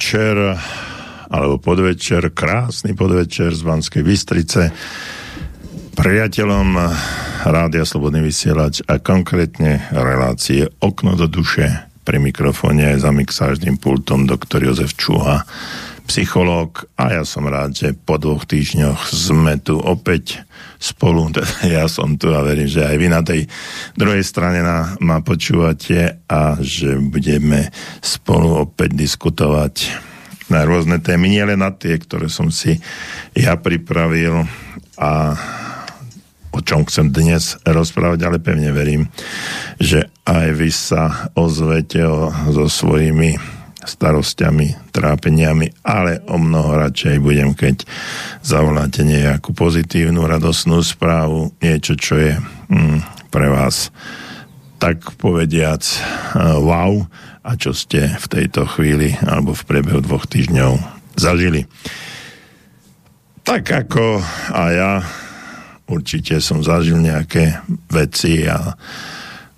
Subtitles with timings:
[0.00, 0.56] Večer,
[1.28, 4.72] alebo podvečer, krásny podvečer z Banskej Bystrice.
[5.92, 6.72] Priateľom
[7.44, 14.64] Rádia Slobodný vysielač a konkrétne relácie Okno do duše pri mikrofóne za mixážnym pultom doktor
[14.64, 15.44] Jozef Čuha,
[16.08, 16.88] psychológ.
[16.96, 20.48] A ja som rád, že po dvoch týždňoch sme tu opäť
[20.80, 23.44] spolu, teda ja som tu a verím, že aj vy na tej
[23.94, 27.68] druhej strane na, ma počúvate a že budeme
[28.00, 29.74] spolu opäť diskutovať
[30.50, 32.82] na rôzne témy, nie len na tie, ktoré som si
[33.38, 34.50] ja pripravil
[34.98, 35.38] a
[36.50, 39.06] o čom chcem dnes rozprávať, ale pevne verím,
[39.78, 47.56] že aj vy sa ozvete o, so svojimi starostiami, trápeniami, ale o mnoho radšej budem,
[47.56, 47.84] keď
[48.44, 52.34] zavoláte nejakú pozitívnu, radosnú správu, niečo, čo je
[52.68, 53.88] mm, pre vás
[54.80, 57.04] tak povediac uh, wow
[57.44, 60.80] a čo ste v tejto chvíli alebo v priebehu dvoch týždňov
[61.20, 61.68] zažili.
[63.44, 64.20] Tak ako
[64.56, 64.92] a ja
[65.90, 67.60] určite som zažil nejaké
[67.92, 68.72] veci a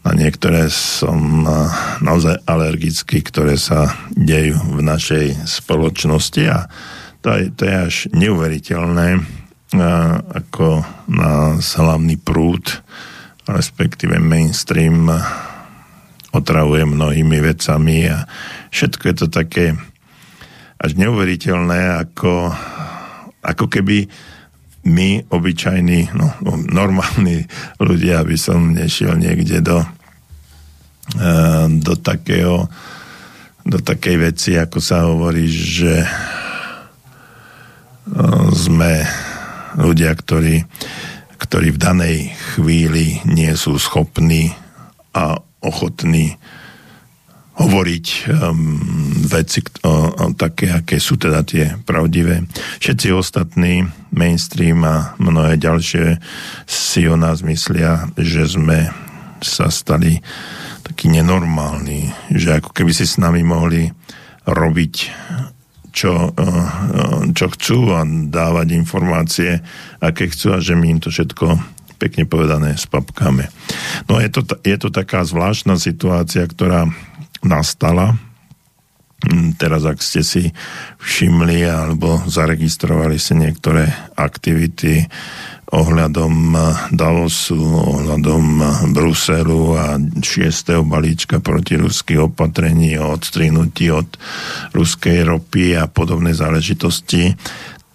[0.03, 1.47] na niektoré som
[2.03, 6.67] naozaj alergický, ktoré sa dejú v našej spoločnosti a
[7.23, 9.23] to je, to je až neuveriteľné,
[10.35, 12.83] ako na hlavný prúd,
[13.47, 15.07] respektíve mainstream
[16.35, 18.27] otravuje mnohými vecami a
[18.75, 19.79] všetko je to také
[20.83, 22.51] až neuveriteľné, ako,
[23.39, 24.11] ako keby
[24.83, 27.47] my, obyčajní, no, no, normálni
[27.79, 29.79] ľudia, aby som nešiel niekde do,
[31.19, 32.67] uh, do takého
[33.63, 36.09] do takej veci, ako sa hovorí, že uh,
[38.51, 39.07] sme
[39.79, 40.67] ľudia, ktorí,
[41.39, 44.51] ktorí v danej chvíli nie sú schopní
[45.15, 46.35] a ochotní
[47.53, 48.81] hovoriť um,
[49.29, 52.49] veci o také, aké sú teda tie pravdivé.
[52.81, 56.17] Všetci ostatní, mainstream a mnohé ďalšie
[56.65, 58.89] si o nás myslia, že sme
[59.45, 60.23] sa stali
[60.87, 63.91] takí nenormálni, že ako keby si s nami mohli
[64.49, 64.95] robiť
[65.93, 66.33] čo,
[67.37, 69.61] čo chcú a dávať informácie,
[70.01, 71.61] aké chcú a že my im to všetko
[72.01, 73.47] pekne povedané spapkáme.
[74.11, 76.91] No je to, je to taká zvláštna situácia, ktorá
[77.43, 78.17] nastala.
[79.23, 80.51] Mm, teraz, ak ste si
[80.99, 83.87] všimli alebo zaregistrovali si niektoré
[84.19, 85.07] aktivity
[85.73, 90.85] ohľadom eh, Davosu, ohľadom eh, Bruselu a 6.
[90.85, 94.11] balíčka proti ruských opatrení o odstrinutí od
[94.77, 97.33] ruskej ropy a podobné záležitosti,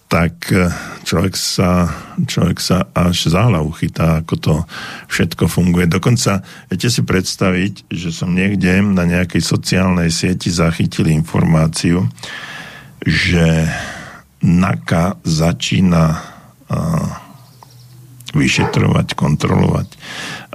[0.08, 0.72] tak e,
[1.04, 1.84] človek sa,
[2.24, 4.54] človek sa až za hlavu chytá, ako to
[5.12, 5.84] všetko funguje.
[5.84, 6.40] Dokonca
[6.72, 12.08] viete si predstaviť, že som niekde na nejakej sociálnej sieti zachytil informáciu,
[13.04, 13.68] že
[14.40, 17.08] NAKA začína uh,
[18.32, 19.88] vyšetrovať, kontrolovať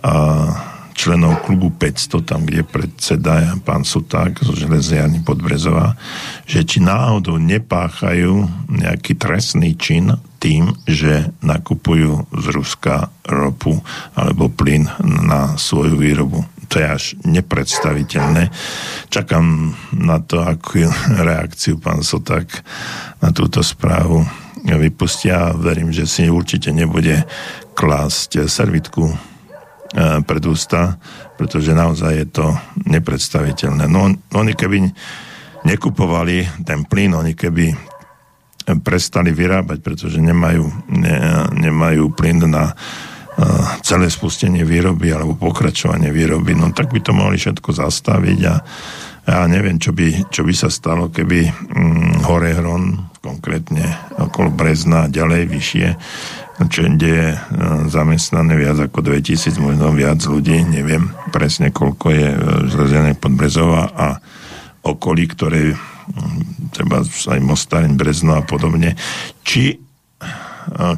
[0.01, 5.97] uh, členov klubu 500, tam, kde predseda pán Suták zo Železiarny Podbrezová,
[6.45, 13.79] že či náhodou nepáchajú nejaký trestný čin tým, že nakupujú z Ruska ropu
[14.13, 16.45] alebo plyn na svoju výrobu.
[16.71, 18.49] To je až nepredstaviteľné.
[19.07, 20.83] Čakám na to, akú
[21.21, 22.49] reakciu pán Soták
[23.21, 24.25] na túto správu
[24.63, 25.53] vypustia.
[25.53, 27.23] Verím, že si určite nebude
[27.73, 29.32] klásť servitku
[30.25, 30.97] pred ústa,
[31.37, 32.45] pretože naozaj je to
[32.89, 33.85] nepredstaviteľné.
[33.85, 34.89] No oni keby
[35.63, 37.93] nekupovali ten plyn, oni keby
[38.81, 41.15] prestali vyrábať, pretože nemajú, ne,
[41.51, 42.75] nemajú plyn na uh,
[43.83, 48.55] celé spustenie výroby alebo pokračovanie výroby, no tak by to mohli všetko zastaviť a
[49.23, 55.47] ja neviem, čo by, čo by sa stalo, keby um, Horehron, konkrétne okolo Brezna, ďalej
[55.47, 55.87] vyššie,
[56.69, 57.37] čo kde je e,
[57.89, 62.37] zamestnané viac ako 2000, možno viac ľudí, neviem presne koľko je e,
[62.69, 64.07] zlezené pod Brezova a
[64.85, 65.73] okolí, ktoré
[66.75, 68.93] treba aj Mostareň, Brezno a podobne.
[69.41, 69.75] Či e,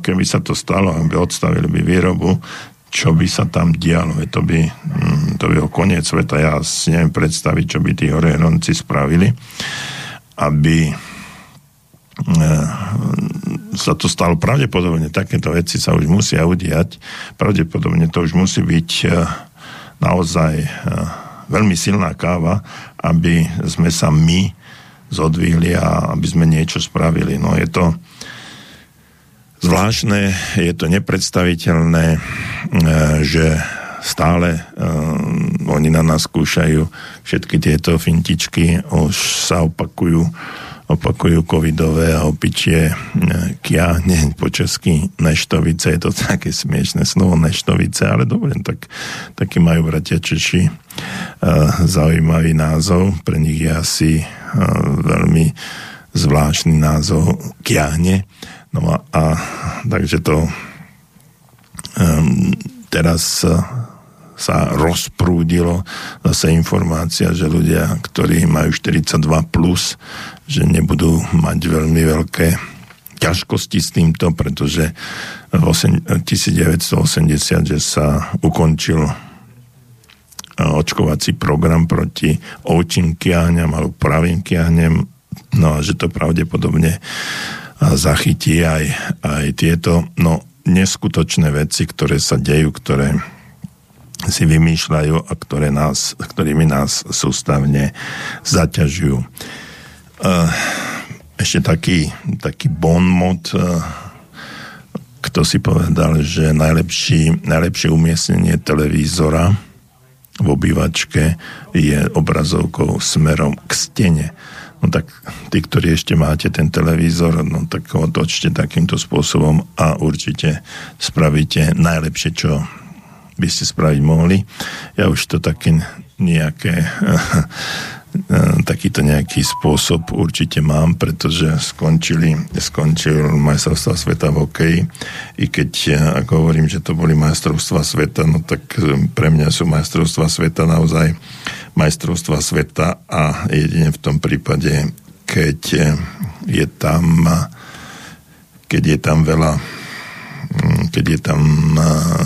[0.03, 2.35] keby sa to stalo, aby odstavili by výrobu,
[2.91, 4.19] čo by sa tam dialo.
[4.31, 4.59] To by,
[5.39, 6.35] to by koniec sveta.
[6.39, 9.31] Ja si neviem predstaviť, čo by tí horehronci spravili,
[10.39, 10.91] aby
[13.75, 16.97] sa to stalo pravdepodobne, takéto veci sa už musia udiať,
[17.35, 19.07] pravdepodobne to už musí byť e,
[19.99, 20.67] naozaj e,
[21.51, 22.63] veľmi silná káva,
[23.03, 24.49] aby sme sa my
[25.11, 27.35] zodvihli a aby sme niečo spravili.
[27.35, 27.93] No je to
[29.61, 32.19] zvláštne, je to nepredstaviteľné, e,
[33.27, 33.59] že
[34.05, 34.61] stále
[35.65, 36.85] oni na nás skúšajú
[37.25, 39.17] všetky tieto fintičky, už
[39.49, 40.29] sa opakujú
[40.85, 42.93] opakujú covidové a opičie
[43.65, 48.85] kiahne po česky neštovice, je to také smiešné slovo neštovice, ale dobre, tak,
[49.33, 50.71] taký majú bratia Češi uh,
[51.85, 54.25] zaujímavý názov, pre nich je asi uh,
[55.01, 55.49] veľmi
[56.15, 57.33] zvláštny názov
[57.65, 58.23] kiahne,
[58.69, 59.23] no a, a
[59.89, 60.45] takže to
[61.97, 62.53] um,
[62.93, 63.43] teraz
[64.35, 65.81] sa rozprúdilo
[66.21, 69.95] zase informácia, že ľudia, ktorí majú 42 plus,
[70.45, 72.47] že nebudú mať veľmi veľké
[73.17, 74.93] ťažkosti s týmto, pretože
[75.49, 75.63] v
[76.21, 79.01] 1980, že sa ukončil
[80.55, 85.03] očkovací program proti ovčím kiahňam alebo pravým kiahňam,
[85.59, 87.01] no a že to pravdepodobne
[87.79, 88.85] zachytí aj,
[89.19, 93.19] aj tieto no, neskutočné veci, ktoré sa dejú, ktoré
[94.31, 97.91] si vymýšľajú a ktoré nás, ktorými nás sústavne
[98.47, 99.21] zaťažujú.
[101.35, 102.09] Ešte taký,
[102.41, 103.53] taký bon mod,
[105.21, 109.53] kto si povedal, že najlepší, najlepšie umiestnenie televízora
[110.35, 111.39] v obývačke
[111.71, 114.27] je obrazovkou smerom k stene.
[114.83, 115.07] No tak
[115.49, 120.61] tí, ktorí ešte máte ten televízor, no tak ho otočte takýmto spôsobom a určite
[120.99, 122.59] spravíte najlepšie, čo
[123.39, 124.43] by ste spraviť mohli.
[124.99, 125.79] Ja už to také
[126.19, 126.83] nejaké
[128.63, 134.79] takýto nejaký spôsob určite mám, pretože skončili, skončil majstrovstva sveta v hokeji.
[135.41, 135.71] I keď,
[136.23, 138.65] ako hovorím, že to boli majstrovstva sveta, no tak
[139.13, 141.15] pre mňa sú majstrovstva sveta naozaj
[141.75, 144.95] majstrovstva sveta a jedine v tom prípade,
[145.27, 145.59] keď
[146.47, 147.27] je tam
[148.65, 149.61] keď je tam veľa
[150.45, 151.41] Mm, keď je tam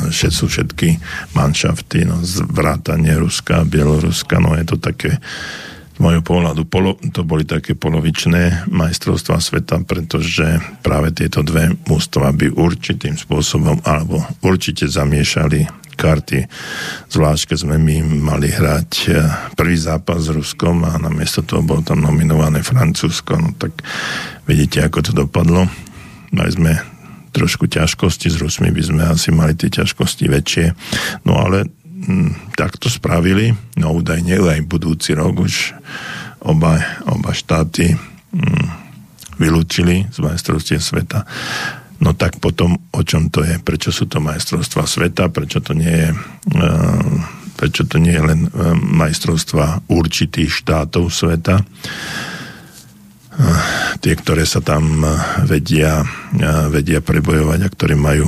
[0.09, 1.00] že sú všetky
[1.33, 2.19] manšafty, no,
[2.51, 5.18] vrátanie Ruska, Bieloruska, no je to také
[6.00, 12.56] môjho pohľadu polo, to boli také polovičné majstrovstvá sveta, pretože práve tieto dve mústva by
[12.56, 15.68] určitým spôsobom alebo určite zamiešali
[16.00, 16.48] karty.
[17.12, 19.19] Zvlášť, keď sme my mali hrať e,
[19.60, 23.84] prvý zápas s Ruskom a namiesto toho bolo tam nominované Francúzsko, no tak
[24.48, 25.68] vidíte, ako to dopadlo.
[26.31, 26.80] Mali sme
[27.36, 30.66] trošku ťažkosti, s Rusmi by sme asi mali tie ťažkosti väčšie.
[31.28, 31.68] No ale
[32.06, 35.75] hm, tak to spravili, no údajne aj budúci rok už
[36.44, 38.68] oba, oba štáty hm,
[39.40, 41.28] vylúčili z majstrovstiev sveta.
[42.00, 43.60] No tak potom, o čom to je?
[43.60, 45.28] Prečo sú to majstrovstva sveta?
[45.28, 46.10] Prečo to nie je...
[46.56, 47.19] Uh,
[47.60, 48.48] prečo to nie je len
[48.80, 51.60] majstrovstva určitých štátov sveta?
[54.00, 55.04] tie, ktoré sa tam
[55.48, 56.04] vedia,
[56.68, 58.28] vedia prebojovať a ktoré majú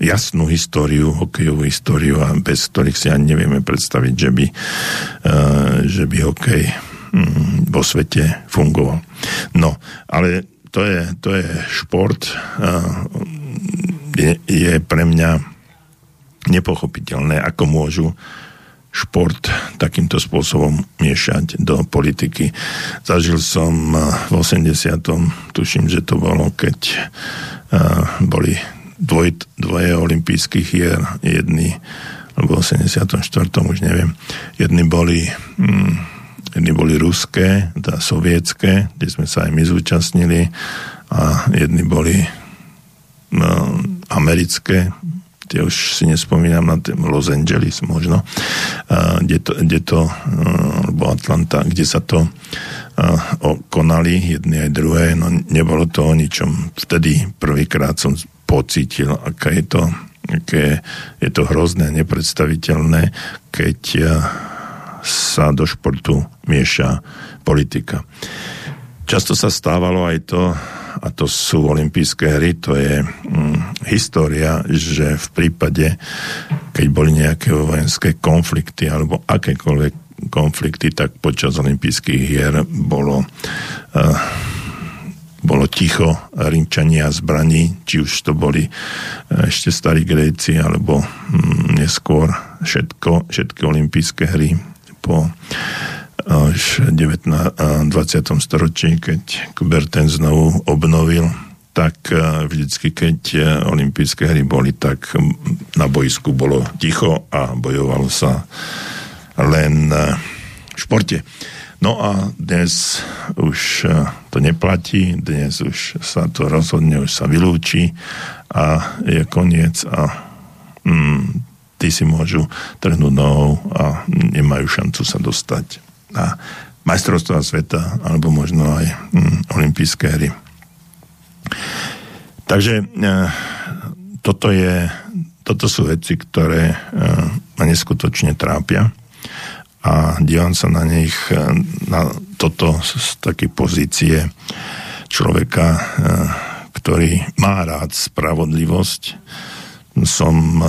[0.00, 6.04] jasnú históriu, hokejovú históriu a bez ktorých si ani nevieme predstaviť, že by, eh, že
[6.08, 6.64] by hokej
[7.12, 9.04] hm, vo svete fungoval.
[9.54, 9.76] No,
[10.08, 12.30] ale to je, to je šport,
[14.14, 15.42] je, je pre mňa
[16.46, 18.06] nepochopiteľné, ako môžu
[18.90, 22.50] šport takýmto spôsobom miešať do politiky.
[23.06, 25.54] Zažil som eh, v 80.
[25.54, 26.78] tuším, že to bolo, keď
[27.70, 28.58] uh, boli
[29.00, 31.80] dvoj, dvoje olympijských hier, jedny
[32.36, 33.20] alebo v 84.
[33.52, 34.16] už neviem,
[34.56, 35.28] jedny boli
[35.60, 36.20] mm,
[36.54, 40.40] jedny boli ruské, teda sovietské, kde sme sa aj my zúčastnili
[41.10, 42.16] a jedny boli
[43.34, 43.78] no,
[44.10, 44.90] americké,
[45.50, 48.22] tie už si nespomínam na tým Los Angeles možno,
[49.18, 50.06] kde to, kde to
[50.86, 52.30] alebo Atlanta, kde sa to
[53.66, 56.70] konali jedny aj druhé, no nebolo to o ničom.
[56.78, 58.14] Vtedy prvýkrát som
[58.50, 59.82] pocítil, aké je to,
[60.26, 60.82] aké
[61.22, 63.14] je to hrozné, nepredstaviteľné,
[63.54, 63.80] keď
[65.06, 66.98] sa do športu mieša
[67.46, 68.02] politika.
[69.06, 70.42] Často sa stávalo aj to,
[71.00, 75.94] a to sú olympijské hry, to je hm, história, že v prípade,
[76.74, 83.26] keď boli nejaké vojenské konflikty alebo akékoľvek konflikty, tak počas olympijských hier bolo uh,
[85.40, 88.68] bolo ticho rinčania zbraní, či už to boli
[89.28, 92.28] ešte starí Gréci, alebo hm, neskôr
[92.60, 94.56] všetko, všetky olympijské hry
[95.00, 95.28] po
[96.20, 97.90] až v 20.
[98.44, 101.32] storočí, keď Kuberten znovu obnovil,
[101.72, 105.14] tak e, vždycky, keď e, olympijské hry boli, tak
[105.78, 108.44] na boisku bolo ticho a bojovalo sa
[109.38, 109.96] len e,
[110.74, 111.22] v športe.
[111.80, 113.00] No a dnes
[113.40, 113.88] už
[114.28, 117.96] to neplatí, dnes už sa to rozhodne, už sa vylúči
[118.52, 120.12] a je koniec a
[120.84, 121.40] mm,
[121.80, 122.44] tí si môžu
[122.84, 125.80] trhnúť nohou a nemajú šancu sa dostať
[126.12, 126.36] na
[126.84, 130.28] majstrovstvá sveta alebo možno aj hm, olympijské hry.
[132.44, 133.28] Takže eh,
[134.20, 134.84] toto, je,
[135.48, 136.78] toto sú veci, ktoré eh,
[137.56, 138.92] ma neskutočne trápia
[139.80, 141.40] a dívam sa na nich, eh,
[141.88, 142.10] na
[142.40, 144.28] toto z také pozície
[145.10, 145.76] človeka,
[146.72, 149.18] ktorý má rád spravodlivosť.
[150.06, 150.62] Som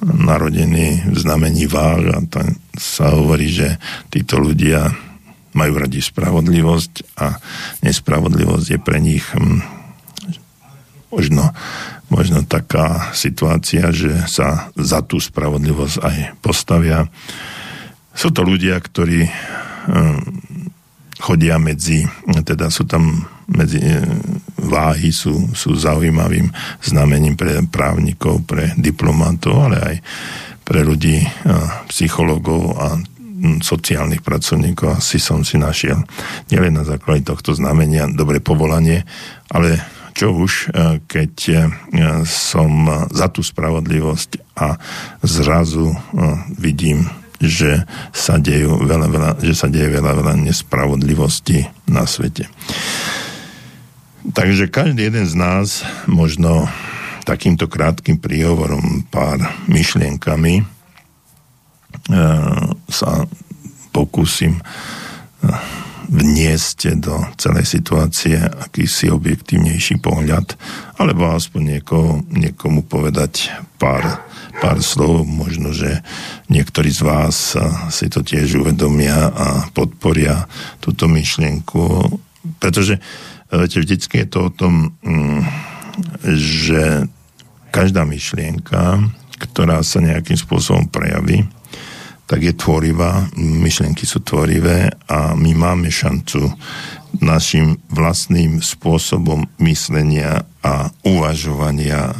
[0.00, 3.76] narodený v znamení váh a tam sa hovorí, že
[4.08, 4.86] títo ľudia
[5.56, 7.36] majú radi spravodlivosť a
[7.82, 9.24] nespravodlivosť je pre nich
[11.08, 11.56] možno,
[12.12, 17.08] možno taká situácia, že sa za tú spravodlivosť aj postavia.
[18.16, 20.20] Sú to ľudia, ktorí hm,
[21.20, 24.02] chodia medzi, teda sú tam medzi e,
[24.56, 26.50] váhy, sú, sú zaujímavým
[26.82, 29.96] znamením pre právnikov, pre diplomatov, ale aj
[30.66, 31.28] pre ľudí, e,
[31.92, 32.96] psychologov a
[33.60, 34.96] sociálnych pracovníkov.
[34.96, 36.00] Asi som si našiel
[36.48, 39.04] nielen na základe tohto znamenia dobre povolanie,
[39.52, 39.78] ale
[40.16, 40.72] čo už,
[41.04, 41.32] keď
[42.24, 44.80] som za tú spravodlivosť a
[45.20, 45.92] zrazu
[46.56, 47.04] vidím
[47.40, 47.84] že
[48.16, 52.48] sa, dejú veľa, veľa, že sa deje veľa, veľa nespravodlivosti na svete.
[54.26, 56.66] Takže každý jeden z nás možno
[57.26, 60.64] takýmto krátkým príhovorom, pár myšlienkami e,
[62.86, 63.10] sa
[63.90, 64.62] pokúsim e,
[66.06, 70.54] vniesť do celej situácie akýsi objektívnejší pohľad,
[71.02, 75.28] alebo aspoň niekoho, niekomu povedať pár pár slov.
[75.28, 76.00] Možno, že
[76.48, 77.56] niektorí z vás
[77.92, 80.48] si to tiež uvedomia a podporia
[80.80, 82.16] túto myšlienku,
[82.56, 82.96] pretože
[83.52, 85.40] viete, vždycky je to o tom, mm,
[86.36, 87.06] že
[87.72, 91.44] každá myšlienka, ktorá sa nejakým spôsobom prejaví,
[92.26, 96.50] tak je tvorivá, myšlienky sú tvorivé a my máme šancu
[97.22, 102.12] našim vlastným spôsobom myslenia a uvažovania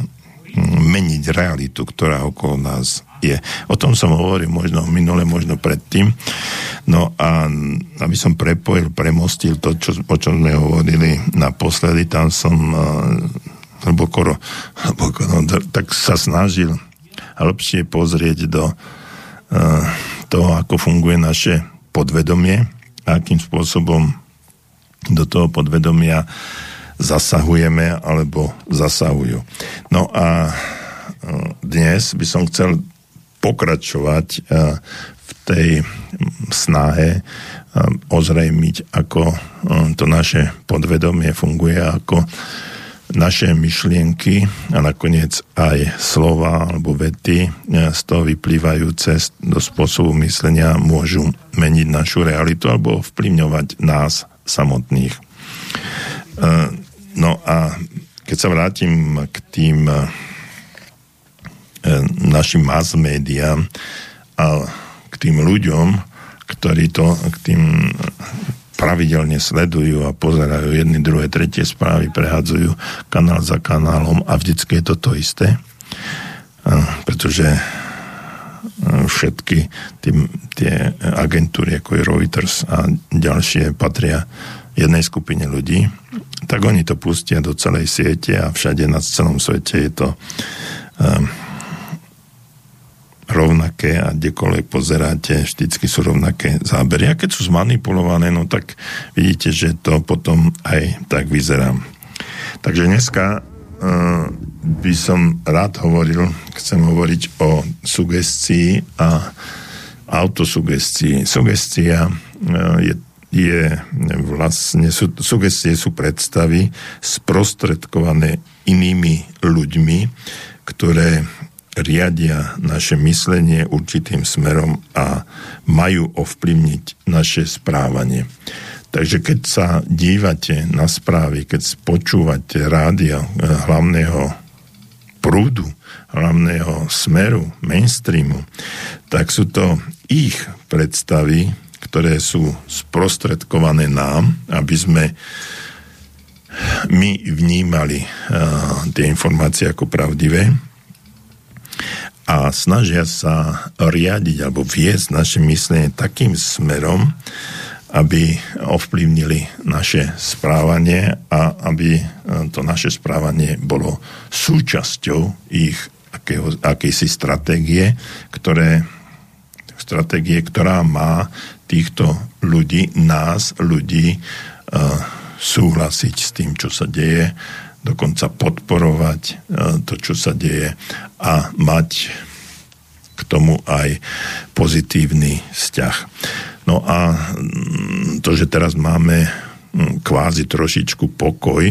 [0.81, 3.35] meniť realitu, ktorá okolo nás je.
[3.69, 6.15] O tom som hovoril možno minule, možno predtým.
[6.89, 7.45] No a
[8.01, 12.81] aby som prepojil, premostil to, čo, o čom sme hovorili naposledy, tam som uh,
[13.85, 14.33] hlboko,
[14.87, 16.73] hlboko no, tak sa snažil
[17.37, 18.75] lepšie pozrieť do uh,
[20.27, 21.63] toho, ako funguje naše
[21.95, 22.67] podvedomie,
[23.07, 24.11] akým spôsobom
[25.07, 26.27] do toho podvedomia
[26.99, 29.39] zasahujeme alebo zasahujú.
[29.93, 30.53] No a e,
[31.63, 32.81] dnes by som chcel
[33.39, 34.39] pokračovať e,
[35.15, 35.69] v tej
[36.51, 37.23] snahe
[38.09, 39.21] ozrejmiť, ako
[39.93, 42.25] to naše podvedomie funguje, ako
[43.15, 44.43] naše myšlienky
[44.75, 52.27] a nakoniec aj slova alebo vety z toho vyplývajúce do spôsobu myslenia môžu meniť našu
[52.27, 55.15] realitu alebo vplyvňovať nás samotných.
[57.17, 57.73] No a
[58.27, 59.95] keď sa vrátim k tým e,
[62.27, 63.65] našim mass médiám
[64.35, 64.67] a
[65.07, 65.95] k tým ľuďom,
[66.45, 67.61] ktorí to k tým
[68.77, 72.77] pravidelne sledujú a pozerajú jedny, druhé, tretie správy, prehadzujú
[73.09, 75.57] kanál za kanálom a vždycky je to to isté.
[77.03, 77.59] Pretože e,
[79.09, 79.57] všetky
[79.99, 80.11] tie,
[80.53, 84.29] tie agentúry ako je Reuters a ďalšie patria
[84.77, 85.89] jednej skupine ľudí,
[86.45, 90.07] tak oni to pustia do celej siete a všade na celom svete je to
[91.01, 91.25] um,
[93.27, 97.11] rovnaké a kdekoľvek pozeráte, vždycky sú rovnaké zábery.
[97.11, 98.79] A keď sú zmanipulované, no tak
[99.13, 101.75] vidíte, že to potom aj tak vyzerá.
[102.63, 104.31] Takže dneska uh,
[104.83, 109.35] by som rád hovoril, chcem hovoriť o sugestii a
[110.07, 111.27] autosugestii.
[111.27, 112.95] Sugestia uh, je
[113.27, 113.75] je
[114.23, 116.71] vlastne, sú, sugestie sú predstavy
[117.03, 120.07] sprostredkované inými ľuďmi,
[120.63, 121.27] ktoré
[121.83, 125.25] riadia naše myslenie určitým smerom a
[125.69, 128.25] majú ovplyvniť naše správanie.
[128.87, 134.31] Takže keď sa dívate na správy, keď počúvate rádia eh, hlavného
[135.19, 135.67] prúdu,
[136.15, 138.47] hlavného smeru, mainstreamu,
[139.11, 139.75] tak sú to
[140.07, 140.39] ich
[140.71, 141.51] predstavy,
[141.83, 145.03] ktoré sú sprostredkované nám, aby sme
[146.89, 150.49] my vnímali uh, tie informácie ako pravdivé
[152.27, 157.15] a snažia sa riadiť alebo viesť naše myslenie takým smerom,
[157.95, 162.03] aby ovplyvnili naše správanie a aby
[162.51, 165.79] to naše správanie bolo súčasťou ich
[166.11, 167.95] akého, akejsi stratégie,
[168.27, 168.83] ktoré,
[169.79, 171.31] stratégie, ktorá má
[171.67, 172.11] týchto
[172.43, 174.99] ľudí, nás, ľudí, uh,
[175.37, 177.31] súhlasiť s tým, čo sa deje,
[177.87, 180.75] dokonca podporovať uh, to, čo sa deje
[181.23, 182.11] a mať
[183.17, 183.97] k tomu aj
[184.53, 185.95] pozitívny vzťah.
[186.69, 191.65] No a mm, to, že teraz máme mm, kvázi trošičku pokoj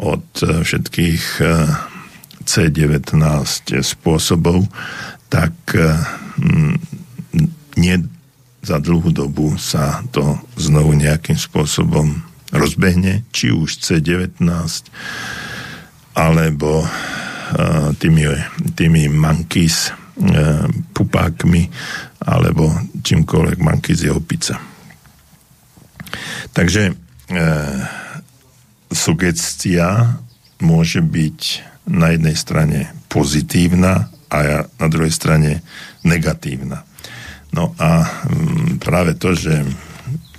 [0.00, 1.46] od e, všetkých e,
[2.42, 3.22] C19
[3.84, 4.66] spôsobov,
[5.28, 5.92] tak e,
[6.40, 6.74] mm,
[7.76, 7.96] nie
[8.62, 14.44] za dlhú dobu sa to znovu nejakým spôsobom rozbehne, či už C19
[16.12, 16.84] alebo
[17.96, 18.24] tými,
[18.76, 19.92] tými monkeys,
[20.92, 21.62] pupákmi
[22.28, 22.68] alebo
[23.00, 24.60] čímkoľvek manky z opica.
[26.52, 26.94] Takže e,
[28.92, 30.20] sugestia
[30.60, 31.40] môže byť
[31.88, 32.78] na jednej strane
[33.08, 35.64] pozitívna a na druhej strane
[36.04, 36.84] negatívna.
[37.52, 38.04] No a
[38.80, 39.64] práve to, že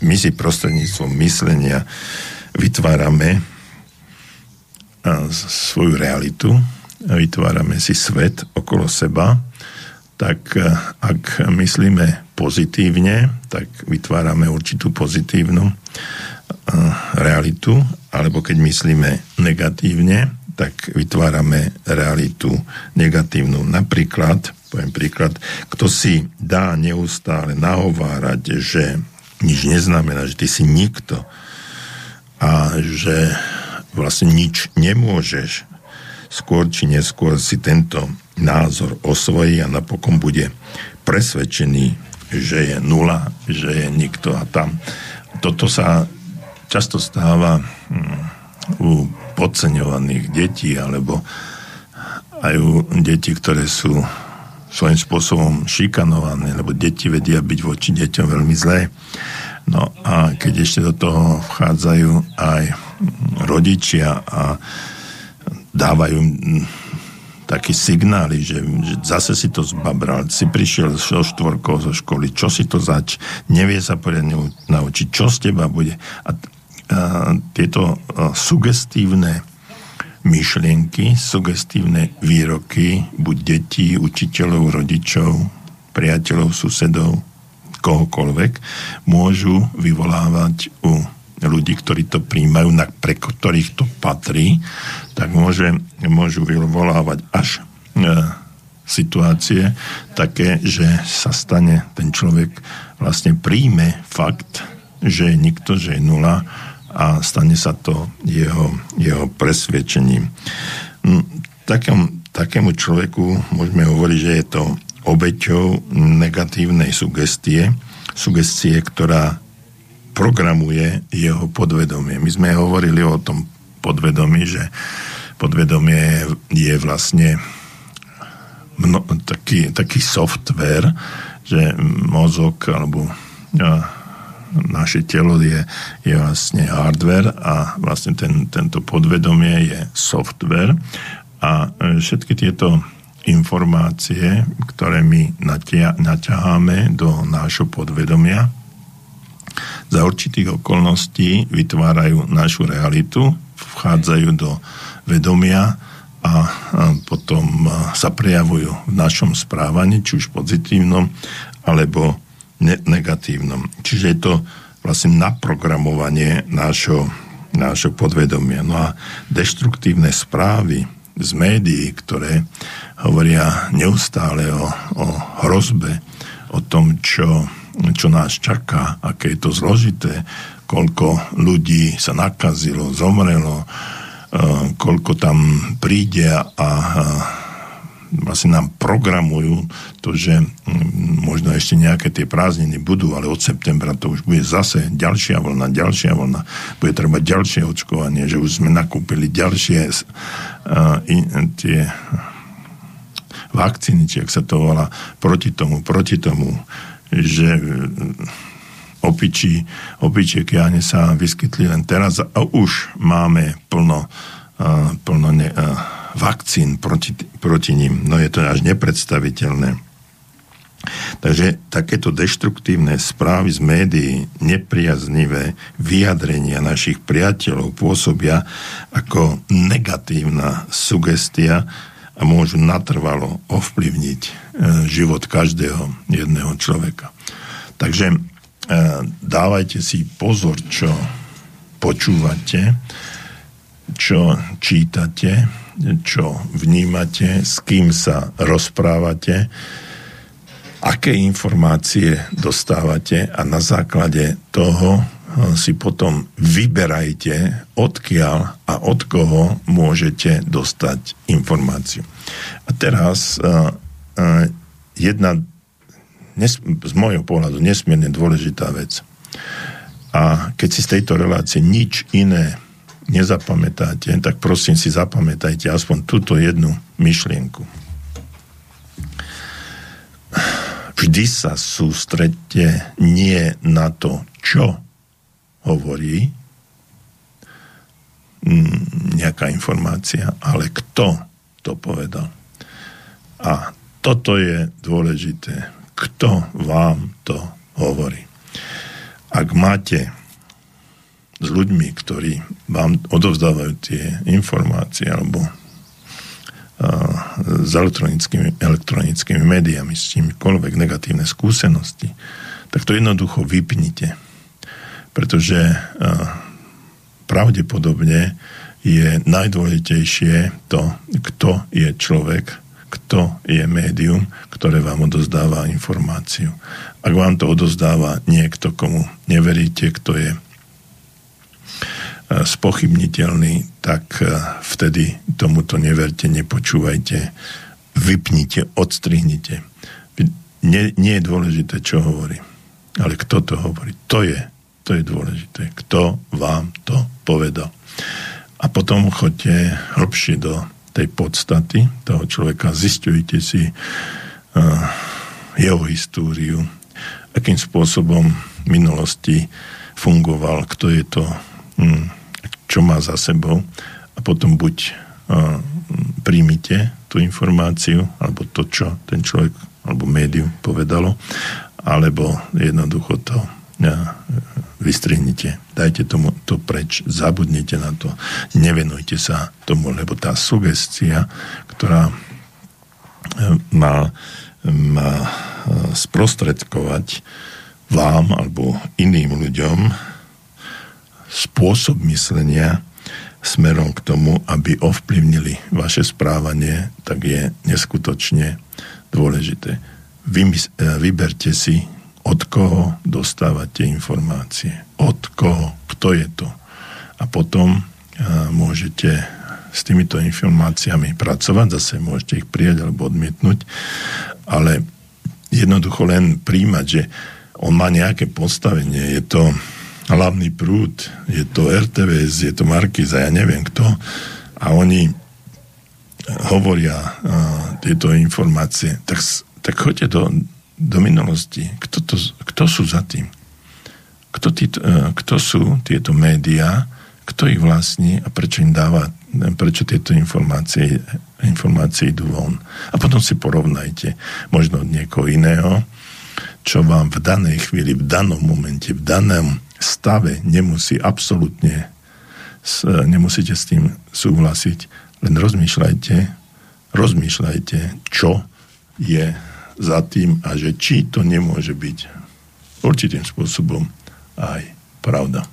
[0.03, 1.87] my si prostredníctvom myslenia
[2.53, 3.41] vytvárame
[5.31, 6.53] svoju realitu,
[7.03, 9.35] vytvárame si svet okolo seba,
[10.15, 10.55] tak
[11.03, 15.67] ak myslíme pozitívne, tak vytvárame určitú pozitívnu
[17.19, 17.75] realitu,
[18.13, 19.11] alebo keď myslíme
[19.43, 22.53] negatívne, tak vytvárame realitu
[22.93, 23.65] negatívnu.
[23.65, 25.33] Napríklad, poviem príklad,
[25.67, 29.01] kto si dá neustále nahovárať, že
[29.43, 31.21] nič neznamená, že ty si nikto
[32.39, 33.35] a že
[33.93, 35.67] vlastne nič nemôžeš,
[36.33, 38.09] skôr či neskôr si tento
[38.39, 40.49] názor osvojí a napokon bude
[41.05, 41.93] presvedčený,
[42.33, 44.81] že je nula, že je nikto a tam.
[45.43, 46.09] Toto sa
[46.71, 49.05] často stáva hm, u
[49.37, 51.21] podceňovaných detí alebo
[52.43, 54.01] aj u detí, ktoré sú
[54.73, 58.89] svojím spôsobom šikanované, lebo deti vedia byť voči deťom veľmi zlé.
[59.67, 62.63] No a keď ešte do toho vchádzajú aj
[63.47, 64.59] rodičia a
[65.71, 66.19] dávajú
[67.47, 72.47] taký signály, že, že zase si to zbabral, si prišiel so štvorkou zo školy, čo
[72.47, 73.19] si to zač,
[73.51, 75.95] nevie sa poriadne naučiť, čo z teba bude.
[76.23, 76.99] A, a
[77.51, 79.43] tieto a, sugestívne
[80.23, 85.31] myšlienky, sugestívne výroky, buď detí, učiteľov, rodičov,
[85.91, 87.32] priateľov, susedov,
[87.83, 88.51] kohokoľvek,
[89.05, 91.03] môžu vyvolávať u
[91.43, 94.63] ľudí, ktorí to príjmajú, na, pre ktorých to patrí,
[95.11, 95.75] tak môže,
[96.07, 97.61] môžu vyvolávať až e,
[98.87, 99.75] situácie
[100.15, 102.51] také, že sa stane ten človek
[102.99, 104.63] vlastne príjme fakt,
[105.03, 106.47] že je nikto, že je nula
[106.93, 110.29] a stane sa to jeho, jeho presvedčením.
[111.65, 114.61] Takém, takému človeku môžeme hovoriť, že je to
[115.03, 117.71] obeťou negatívnej sugestie,
[118.15, 119.39] sugestie, ktorá
[120.13, 122.21] programuje jeho podvedomie.
[122.21, 123.49] My sme hovorili o tom
[123.81, 124.69] podvedomí, že
[125.41, 127.41] podvedomie je vlastne
[128.77, 130.93] mno, taký, taký software,
[131.43, 131.75] že
[132.07, 133.09] mozog alebo
[134.53, 135.65] naše telo je,
[136.05, 140.77] je vlastne hardware a vlastne ten, tento podvedomie je software
[141.41, 142.85] a e, všetky tieto
[143.25, 148.51] informácie, ktoré my natia, naťaháme do nášho podvedomia,
[149.93, 153.37] za určitých okolností vytvárajú našu realitu,
[153.77, 154.57] vchádzajú do
[155.05, 155.77] vedomia
[156.23, 156.33] a
[157.05, 161.11] potom sa prejavujú v našom správaní, či už pozitívnom,
[161.67, 162.17] alebo
[162.63, 163.69] negatívnom.
[163.85, 164.33] Čiže je to
[164.81, 167.11] vlastne naprogramovanie nášho,
[167.53, 168.63] nášho podvedomia.
[168.65, 168.87] No a
[169.29, 172.45] deštruktívne správy z médií, ktoré
[173.03, 174.65] hovoria neustále o,
[174.97, 175.05] o
[175.45, 176.01] hrozbe,
[176.53, 177.45] o tom, čo
[177.97, 180.21] čo nás čaká, aké je to zložité,
[180.69, 183.65] koľko ľudí sa nakazilo, zomrelo, e,
[184.77, 185.37] koľko tam
[185.81, 186.69] príde a
[188.21, 189.65] vlastne nám programujú
[190.05, 190.45] to, že
[191.23, 195.73] možno ešte nejaké tie prázdniny budú, ale od septembra to už bude zase ďalšia vlna,
[195.73, 196.41] ďalšia vlna.
[196.77, 201.89] Bude treba ďalšie očkovanie, že už sme nakúpili ďalšie uh, in, tie
[203.53, 204.89] vakcíny, či ak sa to volá,
[205.21, 206.53] proti tomu, proti tomu
[207.21, 207.61] že e,
[209.05, 209.61] opičí,
[210.01, 214.09] opičie kiahne sa vyskytli len teraz a už máme plno,
[214.57, 214.67] e,
[215.05, 215.65] plno ne, e,
[216.13, 218.05] vakcín proti, proti ním.
[218.05, 219.77] No je to až nepredstaviteľné.
[221.23, 228.43] Takže takéto deštruktívne správy z médií, nepriaznivé vyjadrenia našich priateľov pôsobia
[228.91, 231.63] ako negatívna sugestia
[232.13, 234.31] a môžu natrvalo ovplyvniť e,
[234.91, 237.15] život každého jedného človeka.
[237.79, 238.17] Takže e,
[239.23, 240.91] dávajte si pozor, čo
[241.79, 242.75] počúvate,
[243.95, 245.62] čo čítate,
[246.05, 249.49] čo vnímate, s kým sa rozprávate,
[250.83, 254.99] aké informácie dostávate a na základe toho
[255.57, 262.05] si potom vyberajte, odkiaľ a od koho môžete dostať informáciu.
[262.67, 264.45] A teraz uh, uh,
[264.93, 265.41] jedna
[266.37, 269.01] z môjho pohľadu nesmierne dôležitá vec.
[270.13, 272.57] A keď si z tejto relácie nič iné
[273.07, 277.63] nezapamätáte, tak prosím si zapamätajte aspoň túto jednu myšlienku.
[281.03, 284.79] Vždy sa sústredte nie na to, čo
[285.67, 286.31] hovorí
[289.19, 291.19] nejaká informácia, ale kto
[291.59, 292.27] to povedal.
[293.43, 295.71] A toto je dôležité.
[295.95, 297.39] Kto vám to
[297.79, 298.23] hovorí?
[299.31, 300.11] Ak máte
[301.43, 302.39] s ľuďmi, ktorí
[302.71, 305.43] vám odovzdávajú tie informácie alebo
[307.43, 312.11] s elektronickými, elektronickými médiami, s čímkoľvek negatívne skúsenosti,
[312.73, 314.15] tak to jednoducho vypnite
[315.13, 315.77] pretože
[317.29, 318.35] pravdepodobne
[318.83, 320.91] je najdôležitejšie to,
[321.23, 322.59] kto je človek,
[322.91, 326.51] kto je médium, ktoré vám odozdáva informáciu.
[326.99, 330.29] Ak vám to odozdáva niekto, komu neveríte, kto je
[332.41, 334.25] spochybniteľný, tak
[334.65, 337.29] vtedy tomuto neverte, nepočúvajte,
[337.93, 339.61] vypnite, odstrihnite.
[340.65, 342.41] Nie, nie je dôležité, čo hovorí,
[342.97, 343.93] ale kto to hovorí.
[344.09, 344.39] To je
[344.83, 345.71] to je dôležité.
[345.73, 347.71] Kto vám to povedal?
[348.59, 350.59] A potom choďte hlbšie do
[350.93, 353.73] tej podstaty toho človeka, zistujte si uh,
[355.57, 356.61] jeho históriu,
[357.33, 359.49] akým spôsobom v minulosti
[359.97, 361.25] fungoval, kto je to,
[361.81, 362.07] um,
[362.73, 363.61] čo má za sebou
[364.17, 364.89] a potom buď
[365.29, 365.61] uh,
[366.25, 369.53] príjmite tú informáciu, alebo to, čo ten človek
[369.85, 371.13] alebo médium povedalo,
[371.85, 373.37] alebo jednoducho to
[374.79, 378.11] vystrihnite, dajte tomu to preč, zabudnite na to,
[378.55, 381.27] nevenujte sa tomu, lebo tá sugestia,
[381.71, 382.13] ktorá e,
[383.75, 384.11] má,
[384.67, 385.11] má
[385.95, 387.23] sprostredkovať
[387.91, 389.79] vám alebo iným ľuďom
[391.33, 392.85] spôsob myslenia
[393.41, 398.61] smerom k tomu, aby ovplyvnili vaše správanie, tak je neskutočne
[399.09, 399.81] dôležité.
[400.29, 400.57] Vy, e,
[401.01, 401.83] vyberte si
[402.23, 406.47] od koho dostávate informácie, od koho, kto je to.
[407.19, 407.83] A potom
[408.53, 409.25] môžete
[409.73, 413.65] s týmito informáciami pracovať, zase môžete ich prijať alebo odmietnúť,
[414.45, 414.85] ale
[415.49, 417.01] jednoducho len príjmať, že
[417.57, 419.41] on má nejaké postavenie, je to
[420.11, 423.85] hlavný prúd, je to RTVS, je to Markiza, ja neviem kto,
[424.59, 425.11] a oni
[426.51, 427.13] hovoria uh,
[427.83, 429.19] tieto informácie, tak,
[429.59, 430.31] tak choďte do,
[430.79, 431.67] do minulosti.
[431.79, 433.27] Kto, to, kto sú za tým?
[434.33, 436.89] Kto, tí, e, kto sú tieto médiá?
[437.23, 439.13] Kto ich vlastní a prečo im dáva,
[439.55, 440.99] prečo tieto informácie,
[441.45, 442.57] informácie idú von?
[442.91, 444.17] A potom si porovnajte
[444.49, 445.85] možno od niekoho iného,
[446.63, 451.93] čo vám v danej chvíli, v danom momente, v danom stave nemusí absolútne
[453.03, 454.87] nemusíte s tým súhlasiť,
[455.27, 456.15] len rozmýšľajte,
[456.95, 458.47] rozmýšľajte, čo
[458.99, 459.35] je
[459.79, 461.97] za tým a že či to nemôže byť
[462.85, 463.83] určitým spôsobom
[464.39, 464.63] aj
[465.03, 465.43] pravda.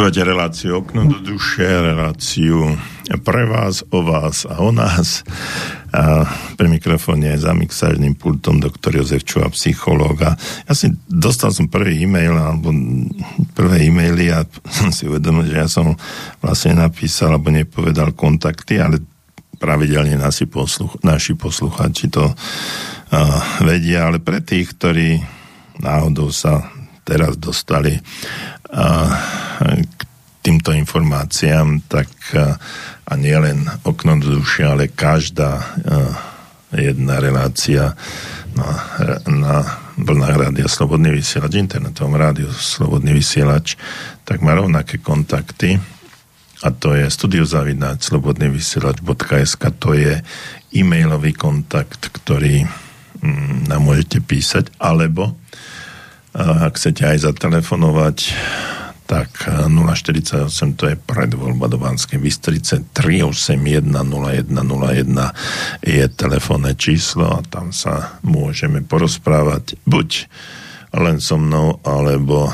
[0.00, 2.72] Počúvate reláciu Okno do duše, reláciu
[3.20, 5.20] pre vás, o vás a o nás.
[5.92, 6.24] A
[6.56, 10.24] pri mikrofóne za mixážnym pultom doktor Jozef Čuha, psychológ.
[10.64, 12.72] ja si dostal som prvý e-mail, alebo
[13.52, 15.92] prvé e-maily a som si uvedomil, že ja som
[16.40, 19.04] vlastne napísal, alebo nepovedal kontakty, ale
[19.60, 25.20] pravidelne naši, posluch, naši posluchači to uh, vedia, ale pre tých, ktorí
[25.76, 26.72] náhodou sa
[27.04, 29.29] teraz dostali týmto
[30.90, 32.10] informáciám, tak
[33.06, 35.62] a nie len okno do duše, ale každá
[36.74, 37.94] jedna relácia
[38.58, 38.70] na,
[39.30, 39.54] na
[39.94, 43.78] vlnách rádia Slobodný vysielač, internetovom rádiu Slobodný vysielač,
[44.26, 45.78] tak má rovnaké kontakty.
[46.66, 50.18] A to je studiozavináč slobodný vysielač.sk to je
[50.74, 52.66] e-mailový kontakt, ktorý
[53.22, 55.38] mm, nám môžete písať, alebo
[56.34, 58.18] ak chcete aj zatelefonovať,
[59.10, 67.74] tak 048 to je predvoľba do Banskej Bystrice 381 0101 je telefónne číslo a tam
[67.74, 70.30] sa môžeme porozprávať buď
[70.94, 72.50] len so mnou, alebo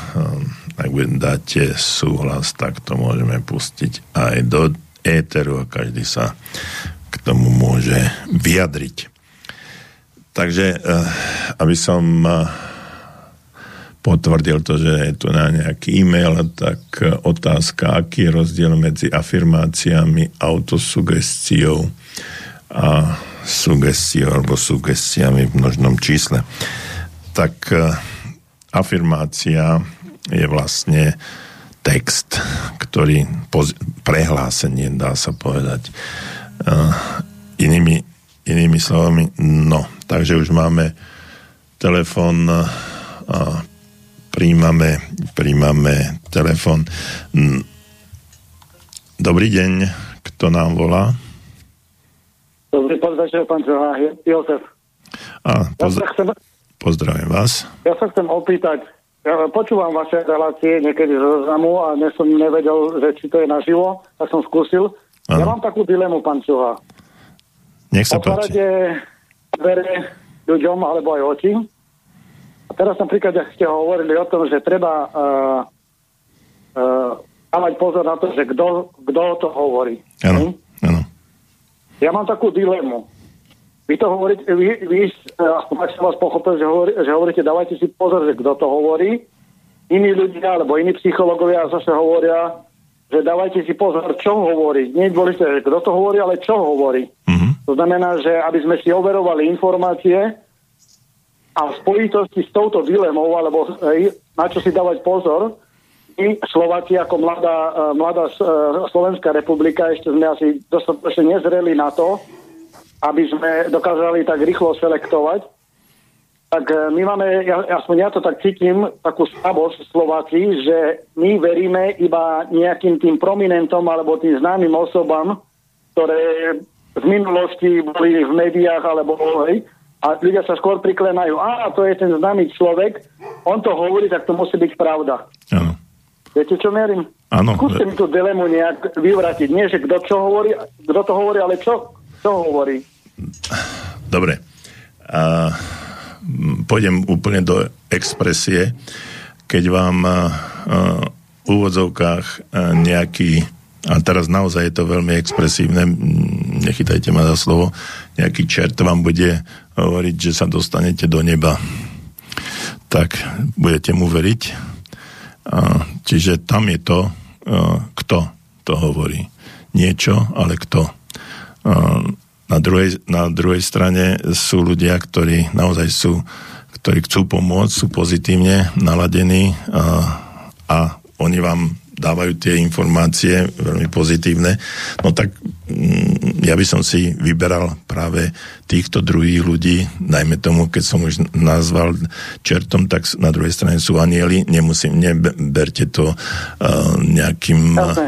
[0.76, 4.72] ak dáte súhlas, tak to môžeme pustiť aj do
[5.04, 6.36] éteru a každý sa
[7.08, 7.96] k tomu môže
[8.32, 9.12] vyjadriť.
[10.36, 11.04] Takže, eh,
[11.56, 12.24] aby som
[14.06, 16.78] potvrdil to, že je tu na nejaký e-mail, tak
[17.26, 21.82] otázka, aký je rozdiel medzi afirmáciami, autosugestiou
[22.70, 26.46] a sugestiou alebo sugestiami v množnom čísle.
[27.34, 27.90] Tak e,
[28.70, 29.82] afirmácia
[30.30, 31.18] je vlastne
[31.82, 32.38] text,
[32.82, 33.26] ktorý
[34.02, 35.94] prehlásenie, dá sa povedať.
[36.66, 36.90] Uh,
[37.62, 38.02] inými,
[38.42, 39.86] inými slovami, no.
[40.10, 40.98] Takže už máme
[41.78, 42.66] telefon uh,
[44.36, 45.00] príjmame,
[45.32, 46.84] príjmame telefon.
[49.16, 49.88] Dobrý deň,
[50.20, 51.16] kto nám volá?
[52.68, 53.96] Dobrý podvečer, pán Čohá,
[54.28, 54.60] Jozef.
[55.40, 56.28] A, poz- ja chcem,
[56.76, 57.64] pozdravím vás.
[57.88, 58.84] Ja sa chcem opýtať,
[59.24, 63.48] ja počúvam vaše relácie niekedy z zoznamu a dnes som nevedel, že či to je
[63.48, 64.92] naživo, tak som skúsil.
[65.32, 65.40] Ano.
[65.40, 66.76] Ja mám takú dilemu, pán Čuha.
[67.88, 68.52] Nech sa páči.
[69.56, 70.12] dvere
[70.44, 71.75] ľuďom alebo aj oči
[72.76, 75.60] teraz napríklad, ak ste hovorili o tom, že treba uh,
[76.76, 77.12] uh,
[77.50, 78.92] dávať pozor na to, že kto
[79.40, 80.04] to hovorí.
[80.22, 80.52] Áno,
[80.84, 81.00] áno.
[82.04, 83.08] Ja mám takú dilemu.
[83.86, 85.08] Vy to hovoríte, vy, vy
[85.38, 88.66] aspoň ak som vás pochopil, že, hovorí, že hovoríte, dávajte si pozor, že kto to
[88.66, 89.22] hovorí.
[89.86, 92.66] Iní ľudia, alebo iní psychológovia zase hovoria,
[93.06, 94.90] že dávajte si pozor, čo hovorí.
[94.90, 97.06] Nie je dôležité, že kto to hovorí, ale čo hovorí.
[97.06, 97.50] Uh-huh.
[97.70, 100.34] To znamená, že aby sme si overovali informácie,
[101.56, 105.56] a v spojitosti s touto dilemou, alebo hej, na čo si dávať pozor,
[106.16, 108.32] my Slováci ako mladá, e, mladá e,
[108.92, 112.16] Slovenská republika ešte sme asi dostatočne nezreli na to,
[113.04, 115.44] aby sme dokázali tak rýchlo selektovať.
[116.48, 121.36] Tak e, my máme, ja, aspoň ja to tak cítim, takú slabosť Slováci, že my
[121.36, 125.40] veríme iba nejakým tým prominentom alebo tým známym osobám,
[125.92, 126.56] ktoré
[126.96, 129.68] v minulosti boli v médiách alebo hej,
[130.04, 133.00] a ľudia sa skôr priklenajú, a to je ten známy človek,
[133.48, 135.24] on to hovorí, tak to musí byť pravda.
[135.56, 135.72] Áno.
[136.36, 137.08] Viete, čo merím?
[137.32, 137.56] Áno.
[137.56, 139.48] Skúste mi tú dilemu nejak vyvratiť.
[139.48, 140.52] Nie, že kto čo hovorí,
[140.84, 142.84] kto to hovorí, ale čo, čo hovorí.
[144.12, 144.44] Dobre.
[145.08, 145.48] A,
[146.68, 148.76] pôjdem úplne do expresie.
[149.48, 150.16] Keď vám a,
[151.40, 153.48] v úvodzovkách a, nejaký
[153.86, 155.86] a teraz naozaj je to veľmi expresívne,
[156.60, 157.72] nechytajte ma za slovo,
[158.16, 159.44] nejaký čert vám bude
[159.76, 161.60] hovoriť, že sa dostanete do neba.
[162.88, 163.16] Tak
[163.56, 164.42] budete mu veriť.
[165.46, 167.10] A, čiže tam je to, a,
[167.94, 168.18] kto
[168.66, 169.28] to hovorí.
[169.76, 170.88] Niečo, ale kto.
[170.88, 170.92] A,
[172.46, 176.24] na, druhej, na druhej strane sú ľudia, ktorí naozaj sú,
[176.80, 179.84] ktorí chcú pomôcť, sú pozitívne naladení a,
[180.66, 180.78] a
[181.20, 184.60] oni vám dávajú tie informácie veľmi pozitívne,
[185.00, 185.32] no tak
[186.46, 188.30] ja by som si vyberal práve
[188.70, 191.98] týchto druhých ľudí, najmä tomu, keď som už nazval
[192.46, 196.16] čertom, tak na druhej strane sú anieli, nemusím, neberte to uh,
[197.02, 197.98] nejakým uh,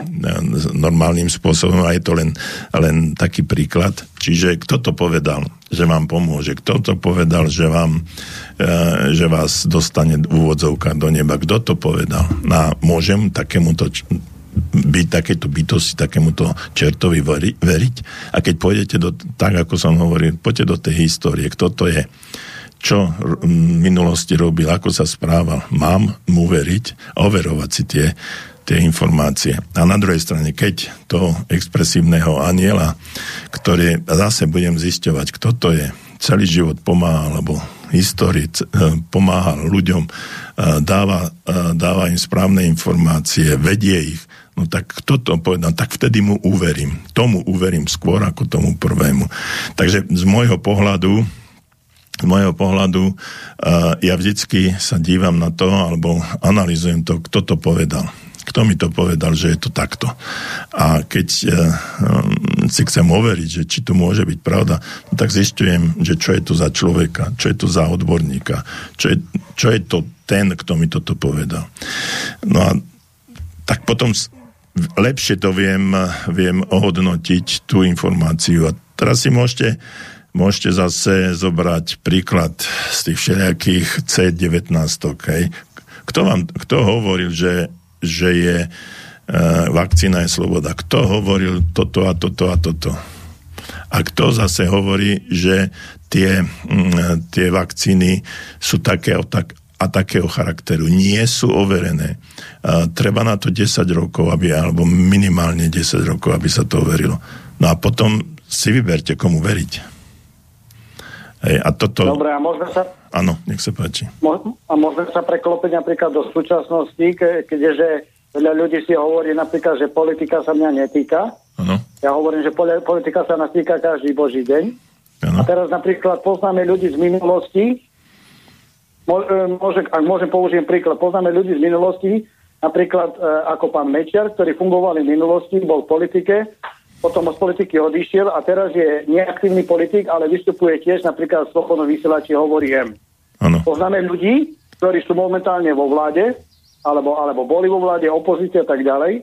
[0.70, 2.30] normálnym spôsobom, a je to len,
[2.70, 4.06] len taký príklad.
[4.22, 6.54] Čiže kto to povedal, že vám pomôže?
[6.58, 8.06] Kto to povedal, že vám
[8.62, 11.34] uh, že vás dostane v úvodzovkách do neba?
[11.34, 12.22] Kto to povedal?
[12.54, 13.90] A môžem takémuto
[14.72, 17.20] byť takéto bytosti, takémuto čertovi
[17.58, 17.94] veriť.
[18.34, 22.02] A keď pôjdete do, tak ako som hovoril, poďte do tej histórie, kto to je,
[22.78, 23.10] čo
[23.42, 23.46] v
[23.82, 25.66] minulosti robil, ako sa správal.
[25.74, 28.06] Mám mu veriť a overovať si tie
[28.68, 29.56] tie informácie.
[29.56, 33.00] A na druhej strane, keď to expresívneho aniela,
[33.48, 35.88] ktoré zase budem zisťovať, kto to je,
[36.20, 37.56] celý život pomáha, alebo
[37.92, 38.64] histórii e,
[39.08, 40.10] pomáha ľuďom, e,
[40.84, 44.22] dáva, e, dáva im správne informácie, vedie ich,
[44.56, 46.98] no tak kto to povedal, tak vtedy mu uverím.
[47.14, 49.26] Tomu uverím skôr ako tomu prvému.
[49.78, 51.24] Takže z môjho pohľadu
[52.18, 53.14] z môjho pohľadu
[54.02, 58.10] ja vždycky sa dívam na to, alebo analizujem to, kto to povedal.
[58.48, 60.08] Kto mi to povedal, že je to takto.
[60.72, 61.52] A keď uh,
[62.72, 66.42] si chcem overiť, že či to môže byť pravda, no tak zistujem, že čo je
[66.42, 68.64] to za človeka, čo je to za odborníka,
[68.96, 69.16] čo je,
[69.52, 71.68] čo je to ten, kto mi toto povedal.
[72.48, 72.70] No a
[73.68, 74.16] tak potom
[74.96, 75.92] lepšie to viem,
[76.32, 78.72] viem ohodnotiť tú informáciu.
[78.72, 79.76] A teraz si môžete
[80.36, 82.54] môžete zase zobrať príklad
[82.92, 84.70] z tých všelijakých C19.
[85.26, 85.50] Hej.
[86.06, 88.68] Kto, vám, kto hovoril, že, že je e,
[89.70, 90.74] vakcína je sloboda?
[90.74, 92.92] Kto hovoril toto a toto a toto?
[93.88, 95.72] A kto zase hovorí, že
[96.12, 98.24] tie, m, tie vakcíny
[98.60, 102.18] sú také tak, a takého charakteru nie sú overené.
[102.66, 107.22] A treba na to 10 rokov, aby, alebo minimálne 10 rokov, aby sa to overilo.
[107.62, 109.97] No a potom si vyberte, komu veriť.
[111.38, 112.02] Hej, a toto...
[112.02, 112.82] Dobre, a môžeme sa...
[113.14, 114.10] Áno, nech sa páči.
[114.66, 119.86] A môžeme sa preklopiť napríklad do súčasnosti, ke, keďže veľa ľudí si hovorí napríklad, že
[119.86, 121.30] politika sa mňa netýka.
[121.62, 121.78] Ano.
[122.02, 124.74] Ja hovorím, že politika sa nás týka každý boží deň.
[125.30, 125.38] Ano.
[125.38, 127.64] A teraz napríklad poznáme ľudí z minulosti,
[129.06, 132.26] e, môže, ak môžem použijem príklad, poznáme ľudí z minulosti,
[132.62, 133.18] napríklad e,
[133.54, 136.36] ako pán Mečiar, ktorí fungovali v minulosti, bol v politike
[136.98, 141.86] potom z politiky odišiel a teraz je neaktívny politik, ale vystupuje tiež napríklad v Slobodnom
[141.86, 142.98] vysielači hovorím.
[143.38, 143.62] Ano.
[143.62, 146.34] Poznáme ľudí, ktorí sú momentálne vo vláde,
[146.82, 149.22] alebo, alebo boli vo vláde, opozícia a tak ďalej.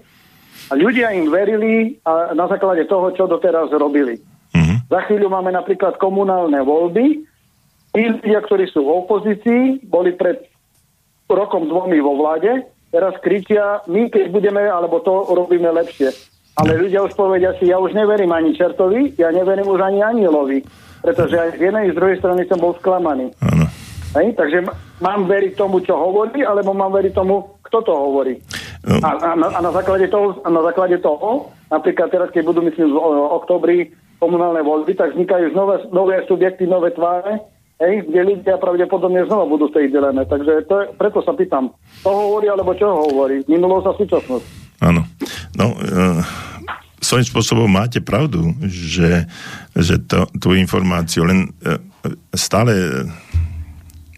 [0.71, 4.15] A ľudia im verili a na základe toho, čo doteraz robili.
[4.55, 4.77] Uh-huh.
[4.87, 7.27] Za chvíľu máme napríklad komunálne voľby.
[7.91, 10.47] Tí ľudia, ktorí sú v opozícii, boli pred
[11.27, 16.34] rokom dvomi vo vláde, teraz kričia, my keď budeme, alebo to robíme lepšie.
[16.55, 20.63] Ale ľudia už povedia si, ja už neverím ani čertovi, ja neverím už ani anielovi,
[21.03, 23.35] pretože aj z jednej z druhej strany som bol sklamaný.
[23.43, 23.67] Áno.
[24.15, 24.39] Hej?
[24.39, 24.63] Takže
[25.03, 28.39] mám veriť tomu, čo hovorí, alebo mám veriť tomu, kto to hovorí.
[28.87, 29.03] No.
[29.03, 32.95] A, a, a, na základe toho, a na základe toho, napríklad teraz, keď budú, myslím,
[32.95, 33.03] v
[33.35, 33.77] oktobri
[34.23, 37.43] komunálne voľby, tak vznikajú nové, nové subjekty, nové tváre,
[37.83, 40.23] hej, kde ľudia pravdepodobne znova budú v tej dileme.
[40.23, 43.43] Takže to je, preto sa pýtam, to hovorí, alebo čo hovorí?
[43.51, 44.45] Minulosť a súčasnosť.
[44.85, 45.01] Áno.
[45.55, 46.19] No, uh,
[46.99, 49.27] svojím spôsobom máte pravdu, že,
[49.75, 51.79] že to, tú informáciu len uh,
[52.35, 53.05] stále